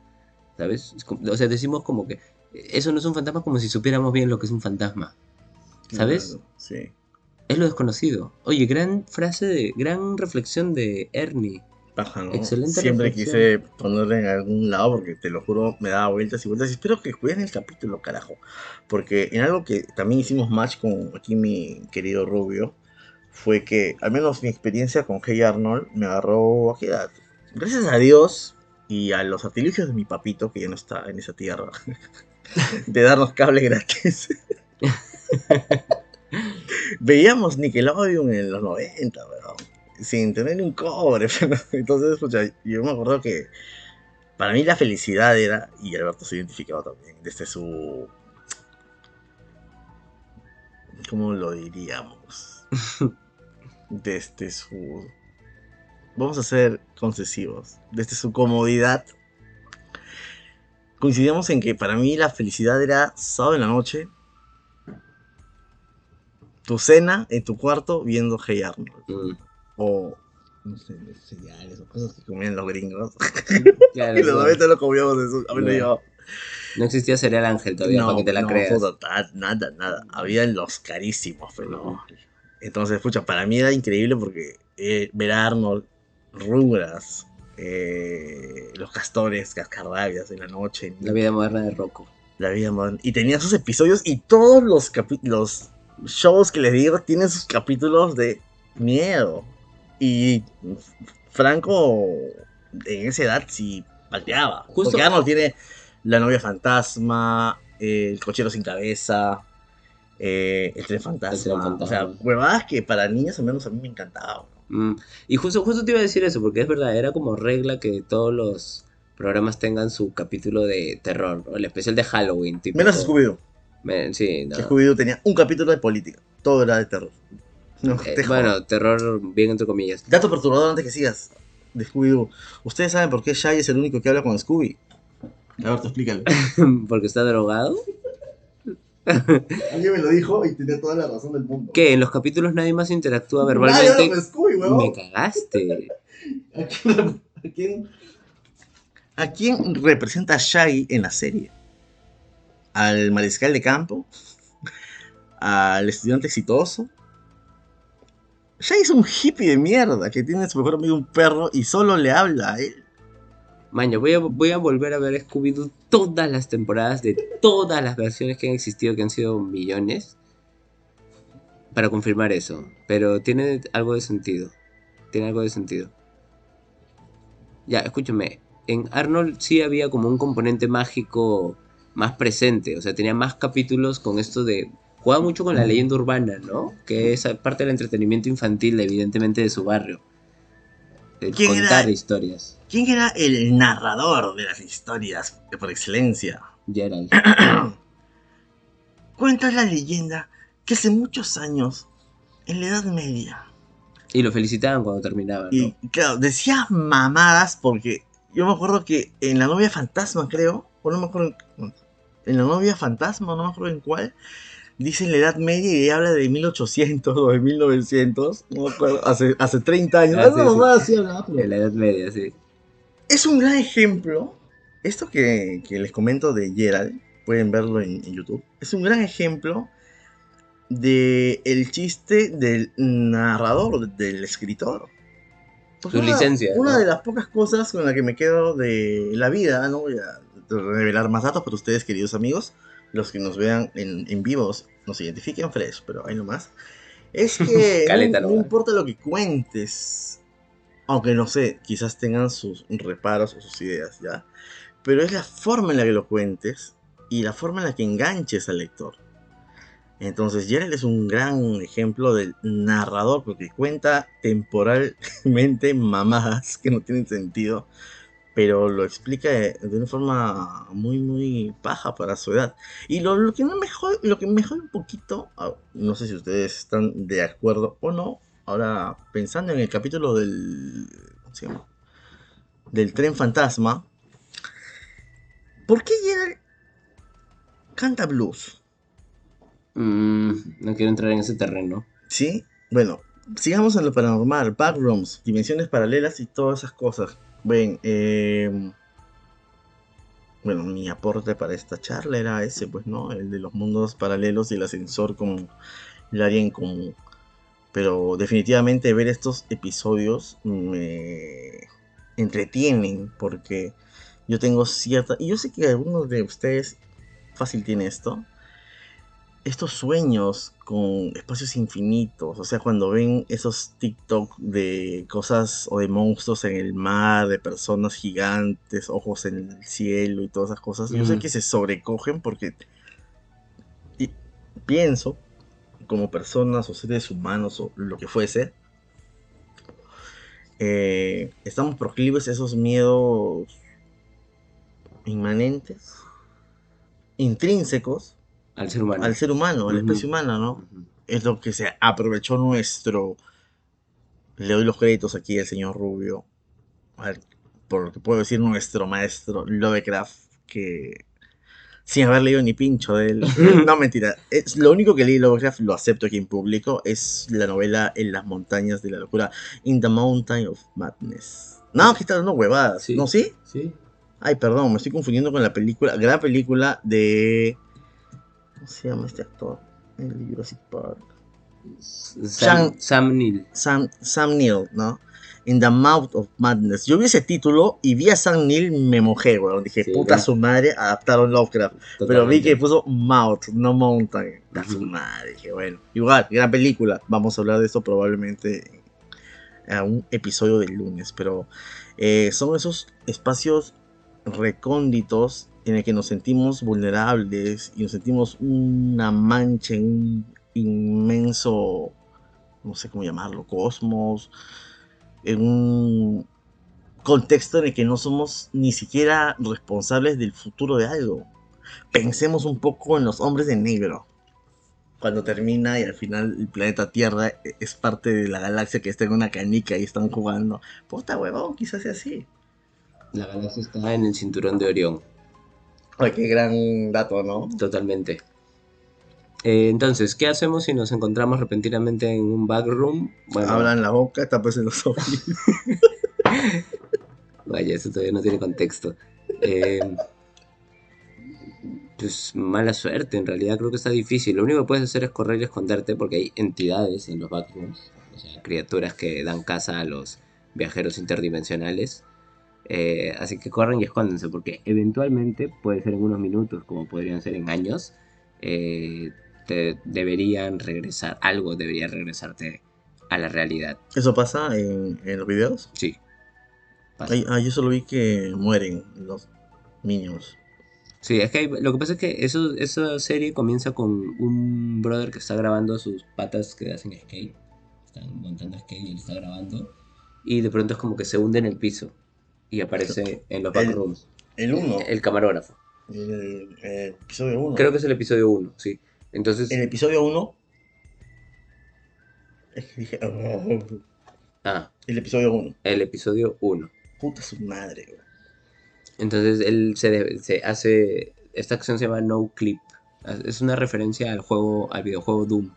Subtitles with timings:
[0.59, 0.94] ¿Sabes?
[1.07, 2.20] Como- o sea, decimos como que
[2.53, 5.16] eso no es un fantasma como si supiéramos bien lo que es un fantasma.
[5.90, 6.27] ¿Sabes?
[6.27, 6.92] Claro, Sí.
[7.49, 8.33] Es lo desconocido.
[8.44, 11.62] Oye, gran frase de, gran reflexión de Ernie.
[11.94, 12.35] Paja, ¿no?
[12.35, 13.37] Excelente Siempre reflexión.
[13.37, 16.70] quise ponerle en algún lado porque te lo juro, me daba vueltas y vueltas.
[16.70, 18.37] Y espero que jueguen el capítulo, carajo.
[18.88, 22.74] Porque en algo que también hicimos match con aquí mi querido Rubio
[23.30, 27.11] fue que, al menos mi experiencia con Hey Arnold me agarró a qué edad.
[27.54, 28.57] Gracias a Dios
[28.88, 31.70] y a los artilugios de mi papito, que ya no está en esa tierra,
[32.87, 34.28] de darnos cable gratis.
[37.00, 41.28] Veíamos Nickelodeon en los 90, weón sin tener ni un cobre.
[41.72, 43.48] Entonces, pucha, yo me acuerdo que
[44.37, 48.09] para mí la felicidad era, y Alberto se ha identificado también, desde su...
[51.09, 52.66] ¿Cómo lo diríamos?
[53.90, 55.07] Desde su...
[56.16, 57.78] Vamos a ser concesivos.
[57.92, 59.04] Desde su comodidad.
[60.98, 64.09] Coincidíamos en que para mí la felicidad era sábado en la noche.
[66.62, 69.37] Tu cena en tu cuarto viendo Hey Arnold Mm,
[69.76, 70.16] o
[70.64, 70.94] no sé,
[71.26, 73.12] cereales o cosas que comían los gringos.
[73.92, 75.44] claro, y los no, 90 lo comíamos eso.
[75.48, 75.72] A ver, No.
[75.72, 76.00] yo.
[76.76, 78.82] no existía cereal ángel todavía No, para que te la no, creas.
[79.34, 80.06] nada, nada.
[80.12, 82.00] Habían los carísimos, pero.
[82.62, 85.84] Entonces, pucha, para mí era increíble porque eh, ver a Arnold,
[86.32, 87.26] Rugrats,
[87.58, 92.06] eh, los castores, cascarrabias en la noche, La vida moderna de Rocco.
[92.38, 92.98] la vida moderna.
[93.02, 94.90] Y tenía sus episodios y todos los,
[95.22, 95.68] los
[96.06, 98.40] shows que les digo tienen sus capítulos de
[98.76, 99.44] miedo.
[99.98, 100.42] Y
[101.30, 102.07] Franco
[102.87, 104.64] en esa edad sí palteaba.
[104.68, 105.54] Justo- Porque Arnold tiene
[106.04, 109.40] la novia fantasma, el cochero sin cabeza,
[110.18, 111.37] eh, el tren fantasma.
[111.37, 111.85] El tren fantasma.
[111.85, 114.46] O sea, huevadas que para niños al menos a mí me encantaban.
[114.68, 114.94] Mm,
[115.28, 118.02] Y justo, justo te iba a decir eso, porque es verdad, era como regla que
[118.07, 118.85] todos los
[119.16, 122.61] programas tengan su capítulo de terror, o el especial de Halloween.
[122.61, 123.38] Tipo, Menos Scooby-Doo.
[124.14, 124.57] Sí, no.
[124.57, 126.20] que Scooby-Doo tenía un capítulo de política.
[126.42, 127.11] Todo era de terror.
[127.85, 130.05] No, Eh, te bueno, terror bien entre comillas.
[130.09, 131.31] Dato perturbador antes que sigas
[131.75, 132.31] de Scooby-Doo.
[132.64, 134.77] ¿Ustedes saben por qué Shaggy es el único que habla con Scooby?
[135.64, 136.25] A ver, tú explícale.
[136.88, 137.77] porque está drogado.
[139.07, 141.73] Alguien me lo dijo y tenía toda la razón del mundo.
[141.73, 144.09] Que en los capítulos nadie más interactúa Nadie habla verbalmente.
[144.14, 144.92] con Scooby, Me huevón.
[144.94, 145.88] cagaste.
[146.57, 147.88] ¿A quién, a quién-
[149.16, 151.51] a quién representa a Shaggy en la serie?
[152.73, 154.07] ¿Al mariscal de campo?
[155.47, 156.88] al estudiante exitoso.
[158.64, 161.64] Shaggy es un hippie de mierda que tiene a su mejor amigo un perro y
[161.64, 162.83] solo le habla a él.
[163.70, 167.94] Maña, voy a, voy a volver a ver Scooby-Doo todas las temporadas de todas las
[167.94, 170.16] versiones que han existido, que han sido millones,
[171.74, 172.64] para confirmar eso.
[172.88, 174.50] Pero tiene algo de sentido.
[175.12, 175.90] Tiene algo de sentido.
[177.66, 178.40] Ya, escúchame.
[178.66, 181.59] En Arnold sí había como un componente mágico
[181.92, 182.79] más presente.
[182.79, 184.70] O sea, tenía más capítulos con esto de.
[185.05, 186.75] Juega mucho con la leyenda urbana, ¿no?
[186.87, 190.01] Que es parte del entretenimiento infantil, evidentemente, de su barrio.
[191.21, 191.61] El ¿Quién era?
[191.61, 192.59] contar historias.
[192.69, 196.43] ¿Quién era el narrador de las historias por excelencia?
[196.73, 197.11] Gerald.
[199.17, 200.29] Cuenta la leyenda
[200.64, 201.87] que hace muchos años,
[202.47, 203.45] en la Edad Media,
[204.12, 205.51] Y lo felicitaban cuando terminaban, ¿no?
[205.53, 210.90] y claro, decía mamadas porque yo me acuerdo que en La novia fantasma, creo, o
[210.90, 211.75] no me acuerdo, en-
[212.27, 214.14] en La novia fantasma, no me acuerdo en cuál,
[214.78, 219.34] dice la Edad Media y habla de 1800 o de 1900, no me acuerdo, hace,
[219.38, 220.16] hace 30 años.
[220.18, 220.44] Ah, sí, sí.
[220.44, 222.32] mamada sí hablaba, pero- la Edad Media, sí.
[223.08, 224.34] Es un gran ejemplo.
[224.82, 228.42] Esto que, que les comento de Gerald, pueden verlo en, en YouTube.
[228.60, 229.68] Es un gran ejemplo
[230.68, 234.87] de el chiste del narrador, del escritor.
[235.80, 236.78] Porque Su una, licencia, Una ¿no?
[236.78, 240.20] de las pocas cosas con la que me quedo de la vida, no voy a
[240.48, 242.52] revelar más datos, pero ustedes, queridos amigos,
[242.94, 246.50] los que nos vean en, en vivos, nos identifiquen fresh, pero ahí nomás.
[247.12, 250.20] Es que Caleta no, importa lo que cuentes,
[250.87, 254.24] aunque no sé, quizás tengan sus reparos o sus ideas, ¿ya?
[254.85, 256.76] Pero es la forma en la que lo cuentes
[257.11, 258.94] y la forma en la que enganches al lector.
[259.98, 267.07] Entonces, Gerald es un gran ejemplo del narrador porque cuenta temporalmente mamadas que no tienen
[267.07, 267.66] sentido,
[268.35, 272.55] pero lo explica de, de una forma muy, muy paja para su edad.
[272.88, 275.94] Y lo, lo que no me jode, lo que me jode un poquito, ah, no
[275.94, 280.87] sé si ustedes están de acuerdo o no, ahora pensando en el capítulo del,
[281.23, 281.66] ¿cómo se llama?
[282.73, 283.87] del tren fantasma,
[285.66, 286.38] ¿por qué Gerald
[287.77, 288.61] canta blues?
[289.75, 291.87] Mm, no quiero entrar en ese terreno.
[292.09, 292.44] ¿Sí?
[292.70, 293.01] Bueno,
[293.37, 297.18] sigamos en lo paranormal, backrooms, dimensiones paralelas y todas esas cosas.
[297.50, 298.72] Eh,
[300.42, 303.12] bueno, mi aporte para esta charla era ese, pues, ¿no?
[303.12, 305.48] El de los mundos paralelos y el ascensor como
[306.12, 306.94] el área en común.
[307.72, 311.68] Pero definitivamente ver estos episodios me
[312.16, 313.72] entretienen porque
[314.28, 315.16] yo tengo cierta...
[315.18, 316.78] Y yo sé que algunos de ustedes
[317.35, 318.24] fácil tiene esto.
[319.44, 325.88] Estos sueños con espacios infinitos, o sea, cuando ven esos TikTok de cosas o de
[325.88, 330.90] monstruos en el mar, de personas gigantes, ojos en el cielo y todas esas cosas,
[330.90, 332.54] yo sé que se sobrecogen porque
[333.98, 334.11] y
[334.64, 335.18] pienso
[335.87, 338.54] como personas o seres humanos o lo que fuese,
[340.59, 343.48] eh, estamos proclives a esos miedos
[345.04, 345.96] inmanentes,
[347.18, 348.13] intrínsecos
[348.57, 349.05] Al ser humano.
[349.05, 350.64] al ser humano, a la especie humana, ¿no?
[351.07, 353.17] Es lo que se aprovechó nuestro.
[354.37, 356.25] Le doy los créditos aquí al señor Rubio,
[356.97, 357.21] al-
[357.69, 361.05] por lo que puedo decir, nuestro maestro Lovecraft, que
[361.85, 363.21] sin haber leído ni pincho de él.
[363.67, 364.17] no, mentira.
[364.31, 368.11] Es, lo único que leí Lovecraft, lo acepto aquí en público, es la novela En
[368.12, 369.31] las montañas de la locura,
[369.64, 371.61] In the Mountain of Madness.
[371.73, 372.83] No, que está dando huevadas.
[372.85, 372.97] Sí.
[372.97, 373.33] ¿No, sí?
[373.45, 373.73] Sí.
[374.21, 377.59] Ay, perdón, me estoy confundiendo con la película, gran película de...
[378.64, 379.59] ¿Cómo se llama este actor?
[379.98, 380.98] El de Jurassic Park.
[381.79, 383.46] Sam, Sam- Sam Neill.
[383.53, 384.98] Sam, Sam Neill, ¿no?
[385.46, 386.87] In the Mouth of Madness.
[386.87, 389.62] Yo vi ese título y vi a Sam Neill, me mojé, weón.
[389.62, 390.22] Dije, Sí, puta ¿no?
[390.22, 391.74] su madre, adaptaron Lovecraft.
[392.09, 394.40] Pero vi que puso Mouth, no Mountain.
[394.55, 395.81] A su madre, dije, bueno.
[395.92, 397.00] Igual, gran película.
[397.09, 398.83] Vamos a hablar de eso probablemente
[399.66, 401.12] en un episodio del lunes.
[401.12, 401.46] Pero
[401.98, 403.74] eh, son esos espacios
[404.24, 411.92] recónditos en el que nos sentimos vulnerables y nos sentimos una mancha en un inmenso,
[412.62, 414.31] no sé cómo llamarlo, cosmos,
[415.24, 416.27] en un
[417.03, 421.24] contexto en el que no somos ni siquiera responsables del futuro de algo.
[421.92, 424.07] Pensemos un poco en los hombres de negro.
[425.00, 429.05] Cuando termina y al final el planeta Tierra es parte de la galaxia que está
[429.05, 430.61] en una canica y están jugando.
[430.88, 432.27] Puta huevón, quizás sea así.
[433.12, 435.13] La galaxia está en el cinturón de Orión.
[435.98, 437.48] Ay, qué gran dato, ¿no?
[437.57, 438.18] Totalmente.
[439.44, 443.11] Eh, entonces, ¿qué hacemos si nos encontramos repentinamente en un backroom?
[443.28, 445.04] Bueno, Hablan la boca, tapas en los ojos.
[447.44, 448.94] vaya, eso todavía no tiene contexto.
[449.42, 449.80] Eh,
[451.98, 454.37] Pues mala suerte, en realidad creo que está difícil.
[454.37, 457.92] Lo único que puedes hacer es correr y esconderte porque hay entidades en los backrooms,
[458.14, 460.18] o sea, criaturas que dan caza a los
[460.54, 462.04] viajeros interdimensionales.
[462.66, 467.20] Eh, así que corren y escóndense porque eventualmente, puede ser en unos minutos, como podrían
[467.20, 467.92] ser en años,
[468.40, 469.11] eh,
[469.46, 472.62] te deberían regresar, algo debería regresarte
[473.11, 473.79] a la realidad.
[473.94, 475.70] ¿Eso pasa en, en los videos?
[475.74, 475.96] Sí.
[476.98, 479.29] Ay, ah, yo solo vi que mueren los
[479.83, 480.38] niños.
[481.00, 484.81] Sí, es que hay- lo que pasa es que eso, esa serie comienza con un
[484.81, 487.35] brother que está grabando sus patas que hacen skate.
[487.85, 489.70] Están montando skate y él está grabando.
[490.24, 491.92] Y de pronto es como que se hunde en el piso.
[492.50, 494.07] Y aparece en los backrooms.
[494.37, 494.78] El 1.
[494.87, 495.57] El camarógrafo.
[495.92, 497.54] El, el episodio 1.
[497.57, 498.78] Creo que es el episodio 1, sí.
[499.12, 500.35] Entonces, El episodio 1.
[502.54, 503.00] Es que dije.
[503.02, 503.59] oh,
[504.44, 505.54] ah, el episodio 1.
[505.64, 506.70] el episodio 1.
[507.00, 508.00] Puta su madre, güey.
[508.98, 511.12] Entonces él se, de- se hace.
[511.33, 512.59] Esta acción se llama No Clip.
[513.26, 515.50] Es una referencia al juego, al videojuego Doom.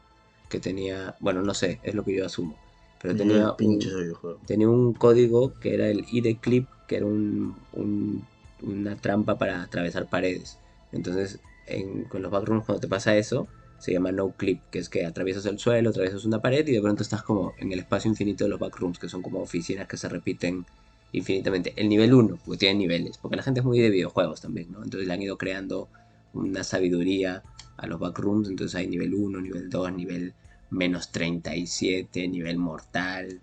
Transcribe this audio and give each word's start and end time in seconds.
Que 0.50 0.60
tenía. 0.60 1.15
Bueno, 1.19 1.43
no 1.43 1.54
sé, 1.54 1.80
es 1.84 1.93
lo 1.93 2.04
que 2.04 2.15
yo 2.15 2.26
asumo. 2.26 2.58
Pero 3.02 3.16
tenía 3.16 3.54
un, 3.60 3.78
videojuego. 3.80 4.40
tenía 4.46 4.70
un 4.70 4.94
código 4.94 5.54
que 5.60 5.74
era 5.76 5.88
el 5.88 6.06
ID 6.12 6.38
Clip, 6.40 6.68
que 6.88 6.98
era 6.98 7.06
un, 7.06 7.56
un- 7.74 8.26
una 8.64 8.96
trampa 8.96 9.38
para 9.38 9.62
atravesar 9.64 10.08
paredes. 10.08 10.58
Entonces, 10.92 11.40
en- 11.68 12.06
con 12.06 12.22
los 12.22 12.32
backrooms, 12.32 12.66
cuando 12.66 12.82
te 12.82 12.88
pasa 12.88 13.16
eso, 13.16 13.48
se 13.80 13.94
llama 13.94 14.12
no 14.12 14.32
clip, 14.32 14.60
que 14.72 14.80
es 14.80 14.90
que 14.90 15.06
atraviesas 15.06 15.46
el 15.46 15.60
suelo, 15.60 15.92
atraviesas 15.92 16.26
una 16.26 16.42
pared 16.42 16.68
y 16.68 16.72
de 16.72 16.82
pronto 16.82 17.04
estás 17.04 17.22
como 17.22 17.54
en 17.60 17.72
el 17.72 17.80
espacio 17.80 18.10
infinito 18.10 18.44
de 18.44 18.50
los 18.50 18.60
backrooms, 18.60 18.98
que 18.98 19.08
son 19.10 19.22
como 19.22 19.40
oficinas 19.40 19.88
que 19.88 19.98
se 19.98 20.10
repiten 20.10 20.66
infinitamente. 21.12 21.74
El 21.76 21.88
nivel 21.90 22.14
1, 22.14 22.40
porque 22.44 22.58
tiene 22.58 22.80
niveles, 22.80 23.20
porque 23.20 23.38
la 23.38 23.44
gente 23.44 23.60
es 23.60 23.66
muy 23.66 23.80
de 23.80 23.90
videojuegos 23.92 24.42
también, 24.42 24.72
¿no? 24.72 24.84
Entonces 24.84 25.08
le 25.08 25.14
han 25.14 25.22
ido 25.22 25.38
creando 25.38 25.90
una 26.34 26.64
sabiduría 26.64 27.44
a 27.78 27.86
los 27.88 28.00
backrooms, 28.00 28.50
entonces 28.50 28.74
hay 28.76 28.88
nivel 28.88 29.14
1, 29.14 29.40
nivel 29.40 29.70
2, 29.70 29.94
nivel 29.94 30.34
menos 30.69 31.12
37, 31.12 32.27
nivel 32.27 32.58
mortal, 32.58 33.39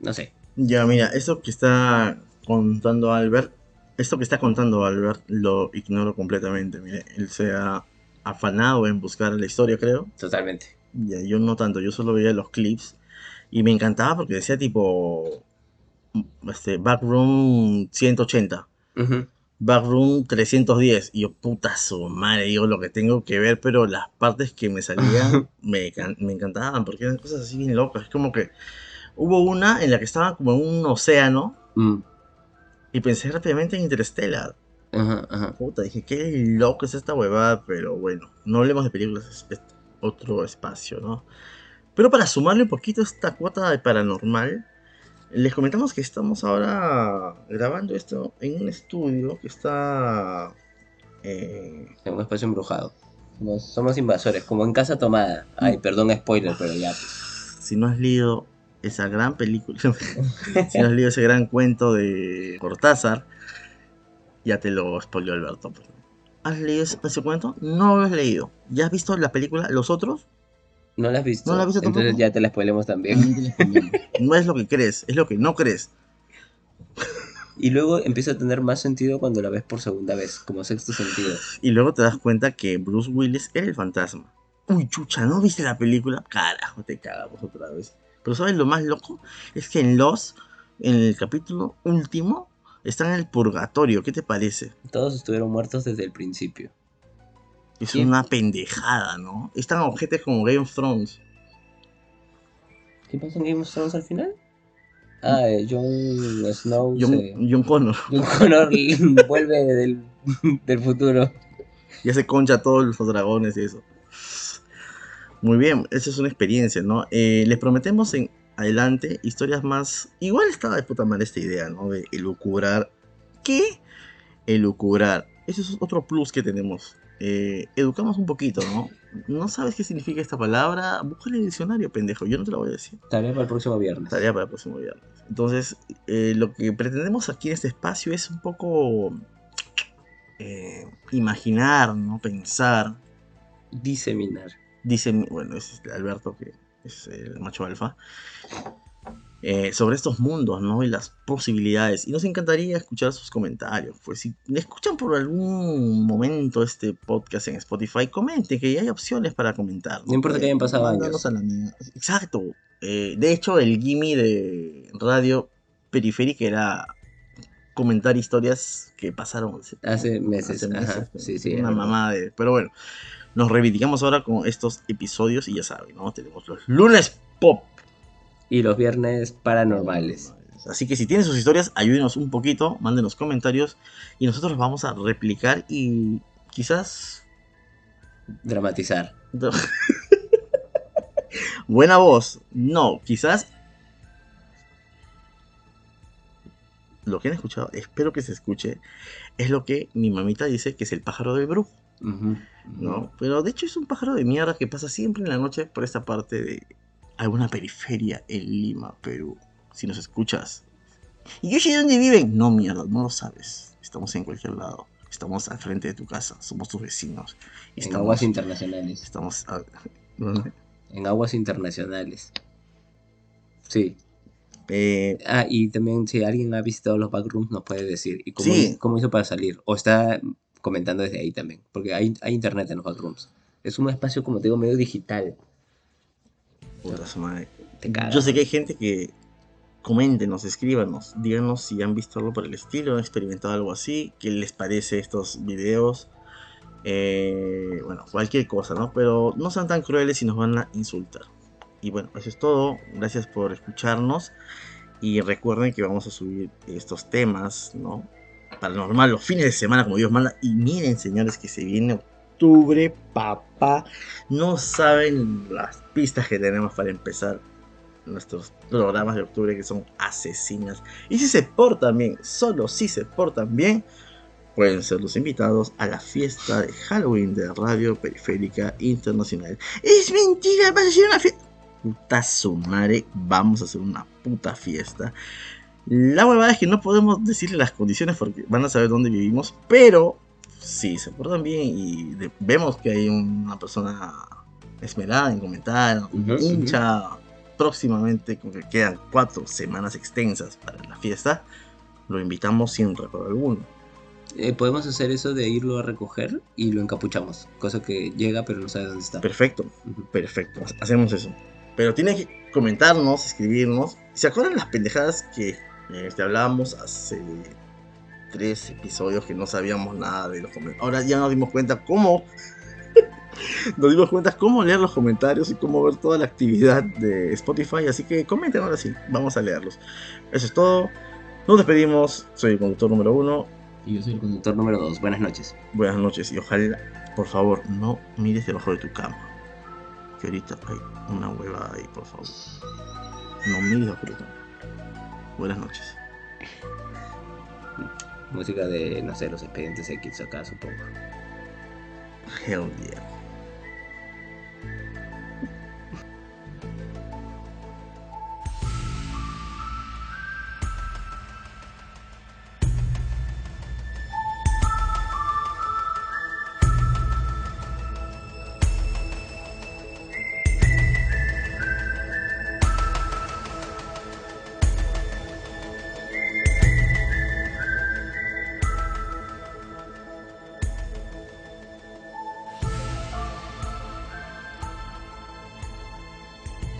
no 0.00 0.12
sé. 0.12 0.32
Ya, 0.56 0.86
mira, 0.86 1.08
esto 1.08 1.42
que 1.42 1.50
está 1.50 2.18
contando 2.46 3.12
Albert, 3.12 3.52
esto 3.98 4.16
que 4.16 4.24
está 4.24 4.38
contando 4.38 4.84
Albert 4.84 5.22
lo 5.28 5.70
ignoro 5.74 6.14
completamente. 6.14 6.80
Mire, 6.80 7.04
él 7.16 7.28
se 7.28 7.52
ha 7.52 7.84
afanado 8.24 8.86
en 8.86 9.00
buscar 9.00 9.32
la 9.32 9.46
historia, 9.46 9.78
creo. 9.78 10.08
Totalmente. 10.18 10.66
Ya, 10.92 11.20
yo 11.20 11.38
no 11.38 11.56
tanto, 11.56 11.80
yo 11.80 11.92
solo 11.92 12.14
veía 12.14 12.32
los 12.32 12.50
clips 12.50 12.96
y 13.50 13.62
me 13.62 13.70
encantaba 13.70 14.16
porque 14.16 14.34
decía 14.34 14.56
tipo 14.56 15.44
este 16.48 16.78
backroom 16.78 17.88
180, 17.90 18.66
Ujú. 18.96 19.26
Backroom 19.58 20.26
310 20.26 21.10
y 21.14 21.22
yo 21.22 21.32
puta 21.32 21.76
su 21.76 22.08
madre, 22.08 22.44
digo 22.44 22.66
lo 22.66 22.78
que 22.78 22.90
tengo 22.90 23.24
que 23.24 23.38
ver, 23.38 23.60
pero 23.60 23.86
las 23.86 24.08
partes 24.18 24.52
que 24.52 24.68
me 24.68 24.82
salían 24.82 25.48
me, 25.62 25.92
me 26.18 26.32
encantaban 26.32 26.84
porque 26.84 27.04
eran 27.04 27.16
cosas 27.18 27.42
así 27.42 27.58
bien 27.58 27.74
locas, 27.74 28.02
es 28.04 28.08
como 28.10 28.32
que 28.32 28.50
hubo 29.16 29.42
una 29.42 29.82
en 29.82 29.90
la 29.90 29.98
que 29.98 30.04
estaba 30.04 30.36
como 30.36 30.52
en 30.54 30.66
un 30.66 30.86
océano 30.86 31.56
Mm. 31.74 32.02
y 32.92 33.00
pensé 33.02 33.30
rápidamente 33.30 33.76
en 33.76 33.82
Interstellar. 33.82 34.56
Ajá, 34.92 35.26
ajá. 35.28 35.52
Puta, 35.54 35.82
dije, 35.82 36.02
qué 36.06 36.42
loco 36.46 36.86
es 36.86 36.94
esta 36.94 37.12
huevada, 37.12 37.64
pero 37.66 37.96
bueno, 37.96 38.30
no 38.46 38.58
hablemos 38.58 38.84
de 38.84 38.90
películas, 38.90 39.46
es 39.50 39.60
otro 40.00 40.42
espacio, 40.42 41.00
¿no? 41.00 41.26
Pero 41.94 42.10
para 42.10 42.26
sumarle 42.26 42.62
un 42.62 42.68
poquito 42.70 43.02
esta 43.02 43.36
cuota 43.36 43.70
de 43.70 43.78
paranormal, 43.78 44.66
les 45.30 45.54
comentamos 45.54 45.92
que 45.92 46.00
estamos 46.00 46.44
ahora 46.44 47.34
grabando 47.48 47.94
esto 47.94 48.32
en 48.40 48.62
un 48.62 48.68
estudio 48.68 49.38
que 49.40 49.48
está... 49.48 50.52
eh, 51.22 51.88
En 52.04 52.14
un 52.14 52.20
espacio 52.20 52.46
embrujado. 52.46 52.92
Somos, 53.38 53.64
somos 53.74 53.98
invasores, 53.98 54.44
como 54.44 54.64
en 54.64 54.72
casa 54.72 54.98
tomada. 54.98 55.46
Ay, 55.56 55.78
perdón, 55.78 56.10
spoiler, 56.12 56.54
pero 56.58 56.72
ya. 56.72 56.88
pues. 56.90 57.56
si 57.60 57.76
no 57.76 57.86
has 57.88 57.98
leído 57.98 58.46
esa 58.82 59.08
gran 59.08 59.36
película, 59.36 59.78
si 60.70 60.78
no 60.78 60.86
has 60.86 60.92
leído 60.92 61.08
ese 61.08 61.22
gran 61.22 61.46
cuento 61.46 61.92
de 61.92 62.56
Cortázar, 62.60 63.26
ya 64.44 64.58
te 64.60 64.70
lo 64.70 64.98
spoileó 65.00 65.34
Alberto. 65.34 65.70
pues. 65.72 65.86
¿Has 66.44 66.58
leído 66.60 66.84
ese, 66.84 66.98
ese 67.02 67.22
cuento? 67.22 67.56
No 67.60 67.96
lo 67.96 68.04
has 68.04 68.12
leído. 68.12 68.50
¿Ya 68.70 68.86
has 68.86 68.90
visto 68.92 69.16
la 69.16 69.32
película 69.32 69.68
Los 69.68 69.90
Otros? 69.90 70.26
¿No 70.96 71.10
la 71.10 71.18
has 71.18 71.24
visto? 71.24 71.50
¿No 71.50 71.56
la 71.56 71.62
has 71.62 71.66
visto 71.68 71.80
Entonces 71.80 72.12
tampoco? 72.12 72.20
ya 72.20 72.32
te 72.32 72.40
la 72.40 72.48
spoilemos 72.48 72.86
también. 72.86 73.54
No 74.20 74.34
es 74.34 74.46
lo 74.46 74.54
que 74.54 74.66
crees, 74.66 75.04
es 75.08 75.14
lo 75.16 75.26
que 75.26 75.36
no 75.36 75.54
crees. 75.54 75.90
Y 77.58 77.70
luego 77.70 77.98
empieza 78.04 78.32
a 78.32 78.38
tener 78.38 78.60
más 78.60 78.80
sentido 78.80 79.18
cuando 79.18 79.40
la 79.40 79.48
ves 79.48 79.62
por 79.62 79.80
segunda 79.80 80.14
vez, 80.14 80.38
como 80.38 80.62
sexto 80.64 80.92
sentido. 80.92 81.34
Y 81.62 81.70
luego 81.70 81.94
te 81.94 82.02
das 82.02 82.18
cuenta 82.18 82.52
que 82.52 82.76
Bruce 82.76 83.10
Willis 83.10 83.50
era 83.54 83.66
el 83.66 83.74
fantasma. 83.74 84.32
Uy, 84.68 84.88
chucha, 84.88 85.24
¿no 85.24 85.40
viste 85.40 85.62
la 85.62 85.78
película? 85.78 86.24
Carajo, 86.28 86.82
te 86.82 86.98
cagamos 86.98 87.42
otra 87.42 87.70
vez. 87.70 87.94
Pero 88.22 88.34
¿sabes 88.34 88.56
lo 88.56 88.66
más 88.66 88.82
loco? 88.82 89.20
Es 89.54 89.68
que 89.68 89.80
en 89.80 89.96
Los, 89.96 90.34
en 90.80 90.96
el 90.96 91.16
capítulo 91.16 91.76
último, 91.84 92.48
están 92.84 93.08
en 93.08 93.14
el 93.14 93.28
purgatorio. 93.28 94.02
¿Qué 94.02 94.12
te 94.12 94.22
parece? 94.22 94.72
Todos 94.90 95.14
estuvieron 95.14 95.50
muertos 95.50 95.84
desde 95.84 96.04
el 96.04 96.12
principio. 96.12 96.70
Es 97.78 97.94
una 97.94 98.22
pendejada, 98.24 99.18
¿no? 99.18 99.50
Están 99.54 99.80
objetos 99.80 100.22
como 100.22 100.44
Game 100.44 100.58
of 100.58 100.72
Thrones. 100.72 101.20
¿Qué 103.10 103.18
pasa 103.18 103.38
en 103.38 103.44
Game 103.44 103.60
of 103.60 103.70
Thrones 103.70 103.94
al 103.94 104.02
final? 104.02 104.34
Ah, 105.22 105.48
eh, 105.48 105.66
Jon 105.68 106.54
Snow 106.54 106.96
John, 106.98 107.10
se... 107.10 107.34
John 107.50 107.62
Connor 107.62 107.96
Jon 108.10 108.22
Connor 108.38 108.70
vuelve 109.28 109.64
del, 109.64 110.04
del 110.66 110.78
futuro. 110.80 111.32
ya 112.04 112.14
se 112.14 112.26
concha 112.26 112.54
a 112.54 112.62
todos 112.62 112.84
los 112.84 113.08
dragones 113.08 113.56
y 113.56 113.62
eso. 113.62 113.82
Muy 115.42 115.58
bien, 115.58 115.86
esa 115.90 116.10
es 116.10 116.18
una 116.18 116.28
experiencia, 116.28 116.82
¿no? 116.82 117.06
Eh, 117.10 117.44
les 117.46 117.58
prometemos 117.58 118.14
en 118.14 118.30
adelante 118.56 119.20
historias 119.22 119.62
más. 119.64 120.08
Igual 120.20 120.48
estaba 120.48 120.76
de 120.76 120.82
puta 120.82 121.04
madre 121.04 121.24
esta 121.24 121.40
idea, 121.40 121.68
¿no? 121.68 121.90
De 121.90 122.04
elucubrar. 122.12 122.90
¿Qué? 123.44 123.80
Elucubrar. 124.46 125.26
Ese 125.46 125.60
es 125.60 125.76
otro 125.80 126.06
plus 126.06 126.32
que 126.32 126.42
tenemos. 126.42 126.96
Eh, 127.20 127.66
educamos 127.76 128.18
un 128.18 128.26
poquito, 128.26 128.60
¿no? 128.74 128.90
¿No 129.28 129.48
sabes 129.48 129.74
qué 129.74 129.84
significa 129.84 130.20
esta 130.20 130.36
palabra? 130.36 131.00
Busca 131.02 131.30
en 131.30 131.36
el 131.36 131.44
diccionario, 131.44 131.90
pendejo. 131.90 132.26
Yo 132.26 132.38
no 132.38 132.44
te 132.44 132.50
lo 132.50 132.58
voy 132.58 132.68
a 132.68 132.72
decir. 132.72 132.98
Tarea 133.10 133.30
para 133.30 133.42
el 133.42 133.48
próximo 133.48 133.78
viernes. 133.78 134.10
Tarea 134.10 134.32
para 134.32 134.44
el 134.44 134.48
próximo 134.48 134.76
viernes. 134.76 135.04
Entonces, 135.28 135.76
eh, 136.06 136.34
lo 136.36 136.52
que 136.52 136.72
pretendemos 136.72 137.28
aquí 137.28 137.48
en 137.48 137.54
este 137.54 137.68
espacio 137.68 138.12
es 138.12 138.30
un 138.30 138.40
poco 138.40 139.14
eh, 140.38 140.84
imaginar, 141.12 141.94
¿no? 141.94 142.18
Pensar. 142.18 142.96
Diseminar. 143.70 144.50
Dice, 144.84 145.12
bueno, 145.30 145.56
es 145.56 145.82
Alberto, 145.92 146.36
que 146.36 146.52
es 146.84 147.08
el 147.08 147.40
macho 147.40 147.64
alfa. 147.64 147.96
Eh, 149.42 149.72
sobre 149.72 149.96
estos 149.96 150.18
mundos, 150.18 150.62
¿no? 150.62 150.82
Y 150.82 150.88
las 150.88 151.12
posibilidades. 151.26 152.08
Y 152.08 152.12
nos 152.12 152.24
encantaría 152.24 152.76
escuchar 152.76 153.12
sus 153.12 153.30
comentarios. 153.30 153.96
Pues 154.04 154.20
si 154.20 154.34
escuchan 154.54 154.96
por 154.96 155.14
algún 155.14 156.06
momento 156.06 156.62
este 156.62 156.94
podcast 156.94 157.48
en 157.48 157.56
Spotify, 157.56 158.08
comenten 158.08 158.58
que 158.58 158.78
hay 158.78 158.88
opciones 158.88 159.34
para 159.34 159.54
comentar. 159.54 160.02
No 160.06 160.14
importa 160.14 160.38
que 160.38 160.46
hayan 160.46 160.58
pasado 160.58 160.86
años. 160.86 161.26
a 161.26 161.30
la. 161.30 161.42
Exacto. 161.94 162.42
Eh, 162.80 163.14
de 163.18 163.32
hecho, 163.32 163.58
el 163.58 163.80
gimme 163.80 164.16
de 164.16 164.90
Radio 164.94 165.48
Periférica 165.90 166.44
era 166.44 166.86
comentar 167.74 168.16
historias 168.16 168.94
que 168.96 169.12
pasaron 169.12 169.60
Hace 169.82 170.18
meses, 170.18 170.66
ajá, 170.74 171.08
pues, 171.12 171.24
sí, 171.24 171.38
sí, 171.38 171.54
Una 171.56 171.70
mamada 171.70 172.12
de. 172.12 172.32
Pero 172.32 172.50
bueno, 172.52 172.70
nos 173.34 173.50
reivindicamos 173.50 174.02
ahora 174.02 174.24
con 174.24 174.46
estos 174.46 174.82
episodios 174.88 175.46
y 175.46 175.54
ya 175.54 175.62
saben, 175.62 175.94
¿no? 175.94 176.10
Tenemos 176.12 176.48
los 176.48 176.60
lunes 176.66 177.18
pop. 177.38 177.62
Y 178.48 178.62
los 178.62 178.76
viernes 178.76 179.32
paranormales. 179.32 180.34
Así 180.68 180.86
que 180.86 180.96
si 180.96 181.06
tienen 181.06 181.24
sus 181.24 181.36
historias, 181.36 181.72
ayúdenos 181.74 182.16
un 182.16 182.30
poquito, 182.30 182.76
mándenos 182.80 183.14
comentarios 183.14 183.76
y 184.18 184.26
nosotros 184.26 184.52
los 184.52 184.58
vamos 184.58 184.84
a 184.84 184.94
replicar 184.94 185.64
y 185.68 186.20
quizás. 186.50 187.24
Dramatizar. 188.42 189.14
Buena 191.68 191.98
voz. 191.98 192.40
No, 192.52 193.00
quizás. 193.04 193.48
Lo 197.04 197.20
que 197.20 197.28
han 197.28 197.34
escuchado, 197.34 197.70
espero 197.72 198.12
que 198.12 198.22
se 198.22 198.32
escuche, 198.32 198.80
es 199.38 199.50
lo 199.50 199.64
que 199.64 199.88
mi 199.94 200.10
mamita 200.10 200.46
dice 200.46 200.74
que 200.74 200.82
es 200.82 200.92
el 200.92 201.02
pájaro 201.02 201.34
del 201.34 201.46
brujo. 201.46 201.70
¿no? 202.00 203.12
Pero 203.18 203.42
de 203.42 203.50
hecho 203.50 203.66
es 203.66 203.76
un 203.76 203.86
pájaro 203.86 204.14
de 204.14 204.24
mierda 204.24 204.56
que 204.56 204.66
pasa 204.66 204.88
siempre 204.88 205.22
en 205.22 205.28
la 205.28 205.38
noche 205.38 205.66
por 205.66 205.84
esta 205.84 206.04
parte 206.04 206.42
de 206.42 206.66
alguna 207.16 207.48
periferia 207.48 208.24
en 208.28 208.44
Lima, 208.50 208.94
Perú. 209.00 209.36
Si 209.72 209.86
nos 209.86 209.98
escuchas. 209.98 210.64
¿Y 211.42 211.50
yo 211.50 211.60
sé 211.60 211.74
dónde 211.74 211.98
viven? 211.98 212.36
No, 212.36 212.50
mierda, 212.50 212.84
no 212.88 213.02
lo 213.04 213.10
sabes. 213.10 213.76
Estamos 213.82 214.14
en 214.14 214.24
cualquier 214.24 214.54
lado. 214.54 214.86
Estamos 215.10 215.48
al 215.48 215.58
frente 215.58 215.88
de 215.88 215.94
tu 215.94 216.06
casa. 216.06 216.36
Somos 216.40 216.68
tus 216.68 216.80
vecinos. 216.80 217.36
Y 217.74 217.80
En 217.80 217.86
estamos, 217.86 218.04
aguas 218.04 218.22
internacionales. 218.22 219.02
estamos 219.02 219.44
a-. 219.48 219.62
En 220.90 221.06
aguas 221.06 221.34
internacionales. 221.34 222.32
Sí. 223.68 223.96
Eh, 224.68 225.18
Ah, 225.26 225.46
y 225.48 225.68
también 225.68 226.06
si 226.08 226.22
alguien 226.24 226.54
ha 226.54 226.62
visitado 226.62 226.96
los 226.98 227.10
backrooms 227.10 227.50
nos 227.50 227.62
puede 227.64 227.84
decir. 227.84 228.22
¿Y 228.24 228.32
cómo, 228.32 228.54
Sí. 228.54 228.76
cómo 228.78 228.98
hizo 228.98 229.10
para 229.10 229.24
salir? 229.24 229.60
O 229.64 229.74
está 229.74 230.20
comentando 230.60 231.02
desde 231.02 231.18
ahí 231.20 231.32
también. 231.32 231.60
Porque 231.72 231.92
hay, 231.94 232.14
hay 232.20 232.34
internet 232.34 232.70
en 232.70 232.76
los 232.76 232.84
backrooms. 232.84 233.30
Es 233.64 233.78
un 233.78 233.88
espacio, 233.90 234.22
como 234.22 234.38
te 234.38 234.44
digo, 234.44 234.56
medio 234.56 234.76
digital. 234.76 235.36
Puta 236.90 237.06
su 237.06 237.18
madre. 237.18 237.48
Te 237.80 237.90
cagas. 237.92 238.14
Yo 238.14 238.22
sé 238.22 238.32
que 238.34 238.40
hay 238.40 238.46
gente 238.46 238.74
que 238.74 239.10
coméntenos, 239.82 240.44
escríbanos, 240.44 241.14
díganos 241.18 241.62
si 241.62 241.80
han 241.80 241.94
visto 241.94 242.18
algo 242.18 242.32
por 242.32 242.44
el 242.44 242.54
estilo, 242.54 242.94
han 242.94 243.00
experimentado 243.00 243.54
algo 243.54 243.70
así, 243.70 244.12
qué 244.18 244.30
les 244.30 244.52
parece 244.52 244.98
estos 244.98 245.44
videos. 245.44 246.08
Eh, 246.82 247.80
bueno, 247.84 248.04
cualquier 248.10 248.46
cosa, 248.46 248.74
¿no? 248.74 248.92
Pero 248.92 249.34
no 249.36 249.50
sean 249.50 249.66
tan 249.66 249.82
crueles 249.82 250.22
y 250.22 250.24
nos 250.24 250.36
van 250.36 250.58
a 250.58 250.68
insultar. 250.74 251.22
Y 251.80 251.90
bueno, 251.90 252.10
eso 252.16 252.28
es 252.28 252.38
todo. 252.38 252.78
Gracias 252.94 253.26
por 253.26 253.52
escucharnos. 253.52 254.32
Y 255.00 255.20
recuerden 255.20 255.72
que 255.72 255.82
vamos 255.82 256.06
a 256.06 256.10
subir 256.10 256.50
estos 256.66 257.10
temas, 257.10 257.72
¿no? 257.74 258.08
Paranormal, 258.60 259.10
los 259.10 259.24
fines 259.24 259.44
de 259.44 259.52
semana, 259.52 259.84
como 259.84 259.96
Dios 259.96 260.10
manda. 260.10 260.36
Y 260.42 260.54
miren, 260.54 260.98
señores, 260.98 261.38
que 261.38 261.48
se 261.48 261.64
viene 261.64 262.00
octubre, 262.36 262.94
papá. 263.14 263.84
No 264.28 264.58
saben 264.58 265.48
las 265.50 265.78
pistas 265.94 266.28
que 266.28 266.38
tenemos 266.38 266.74
para 266.74 266.90
empezar 266.90 267.40
nuestros 268.04 268.52
programas 268.70 269.16
de 269.16 269.22
octubre 269.22 269.56
que 269.56 269.62
son 269.62 269.84
asesinas. 269.98 270.82
Y 271.08 271.18
si 271.18 271.26
se 271.26 271.42
portan 271.42 271.96
bien, 271.96 272.18
solo 272.22 272.68
si 272.68 272.88
se 272.88 273.04
portan 273.04 273.56
bien, 273.56 273.82
pueden 274.54 274.82
ser 274.82 275.00
los 275.00 275.16
invitados 275.16 275.72
a 275.78 275.86
la 275.86 275.98
fiesta 275.98 276.62
de 276.62 276.72
Halloween 276.72 277.34
de 277.34 277.52
Radio 277.54 277.96
Periférica 277.96 278.74
Internacional. 278.78 279.58
Es 279.82 280.12
mentira, 280.12 280.72
vas 280.72 280.84
a 280.84 280.88
hacer 280.88 281.06
una 281.06 281.18
fiesta. 281.18 281.44
Puta 281.82 282.22
su 282.22 282.54
madre, 282.54 283.06
vamos 283.14 283.62
a 283.62 283.64
hacer 283.64 283.80
una 283.80 284.06
puta 284.22 284.54
fiesta. 284.54 285.12
La 285.86 286.26
huevada 286.26 286.52
es 286.52 286.58
que 286.58 286.66
no 286.66 286.80
podemos 286.80 287.24
decirle 287.24 287.56
las 287.56 287.72
condiciones 287.72 288.16
porque 288.16 288.44
van 288.48 288.64
a 288.64 288.68
saber 288.68 288.88
dónde 288.88 289.08
vivimos, 289.08 289.54
pero 289.68 290.18
si 290.66 290.98
se 290.98 291.10
portan 291.12 291.42
bien 291.42 291.62
y 291.62 292.14
de- 292.14 292.30
vemos 292.40 292.76
que 292.78 292.90
hay 292.90 293.08
una 293.08 293.58
persona 293.58 294.12
esmerada 294.80 295.32
en 295.32 295.40
comentar, 295.40 296.02
hincha 296.40 297.02
próximamente, 297.56 298.36
con 298.36 298.50
que 298.52 298.60
quedan 298.68 298.98
cuatro 299.10 299.46
semanas 299.46 299.94
extensas 299.94 300.56
para 300.56 300.82
la 300.88 300.96
fiesta, 300.96 301.42
lo 302.08 302.20
invitamos 302.20 302.72
sin 302.72 302.94
recuerdo 302.94 303.28
alguno. 303.28 303.60
Eh, 304.36 304.52
podemos 304.52 304.86
hacer 304.86 305.10
eso 305.10 305.32
de 305.32 305.48
irlo 305.48 305.78
a 305.78 305.82
recoger 305.82 306.42
y 306.56 306.72
lo 306.72 306.82
encapuchamos. 306.82 307.48
Cosa 307.58 307.80
que 307.80 308.10
llega 308.10 308.44
pero 308.44 308.58
no 308.58 308.68
sabe 308.68 308.86
dónde 308.86 309.02
está. 309.02 309.20
Perfecto, 309.20 309.64
perfecto, 310.12 310.60
ha- 310.60 310.82
hacemos 310.84 311.12
eso. 311.12 311.30
Pero 311.76 311.94
tienen 311.94 312.16
que 312.16 312.50
comentarnos, 312.52 313.24
escribirnos. 313.26 313.96
¿Se 314.14 314.26
acuerdan 314.26 314.56
las 314.56 314.66
pendejadas 314.66 315.24
que 315.34 315.56
eh, 315.90 316.08
te 316.14 316.22
hablábamos 316.22 316.74
hace 316.74 317.22
tres 318.36 318.68
episodios 318.68 319.24
que 319.24 319.34
no 319.34 319.46
sabíamos 319.46 319.96
nada 319.96 320.28
de 320.28 320.42
los 320.42 320.52
comentarios? 320.52 320.82
Ahora 320.82 321.02
ya 321.02 321.18
nos 321.18 321.30
dimos 321.30 321.50
cuenta 321.50 321.82
cómo. 321.84 322.22
nos 323.78 323.90
dimos 323.90 324.10
cuenta 324.10 324.32
cómo 324.32 324.62
leer 324.62 324.78
los 324.78 324.92
comentarios 324.92 325.50
y 325.50 325.54
cómo 325.54 325.82
ver 325.82 325.96
toda 325.96 326.18
la 326.18 326.26
actividad 326.26 326.82
de 326.82 327.32
Spotify. 327.32 327.86
Así 327.88 328.04
que 328.04 328.26
comenten 328.26 328.62
ahora 328.62 328.76
sí, 328.76 328.92
vamos 329.08 329.38
a 329.38 329.42
leerlos. 329.42 329.78
Eso 330.32 330.44
es 330.44 330.52
todo. 330.52 330.90
Nos 331.48 331.56
despedimos. 331.56 332.26
Soy 332.34 332.52
el 332.52 332.58
conductor 332.58 332.90
número 332.90 333.14
uno. 333.14 333.46
Y 333.86 333.94
yo 333.94 334.02
soy 334.02 334.14
el 334.14 334.20
conductor 334.20 334.54
número 334.54 334.78
2. 334.78 335.00
Buenas 335.00 335.20
noches. 335.20 335.56
Buenas 335.72 335.96
noches 335.96 336.30
y 336.32 336.38
ojalá, 336.38 336.78
por 337.14 337.26
favor, 337.26 337.62
no 337.70 337.98
mires 338.18 338.44
debajo 338.44 338.72
de 338.72 338.78
tu 338.78 338.92
cama. 338.92 339.16
Que 340.20 340.26
ahorita 340.26 340.58
hay 340.68 341.16
una 341.16 341.30
huevada 341.30 341.72
ahí, 341.74 341.86
por 341.94 342.04
favor. 342.04 342.26
No 343.46 343.60
mires 343.62 343.86
debajo 343.86 344.06
de 344.06 344.12
tu 344.12 344.18
cama. 344.18 344.34
Buenas 345.38 345.58
noches. 345.58 345.96
Música 348.30 348.66
de, 348.66 349.02
no 349.02 349.14
sé, 349.14 349.28
los 349.28 349.42
expedientes 349.42 349.88
X 349.88 350.20
acá, 350.20 350.44
supongo. 350.44 350.74
Hell 352.46 352.70
yeah. 352.82 353.15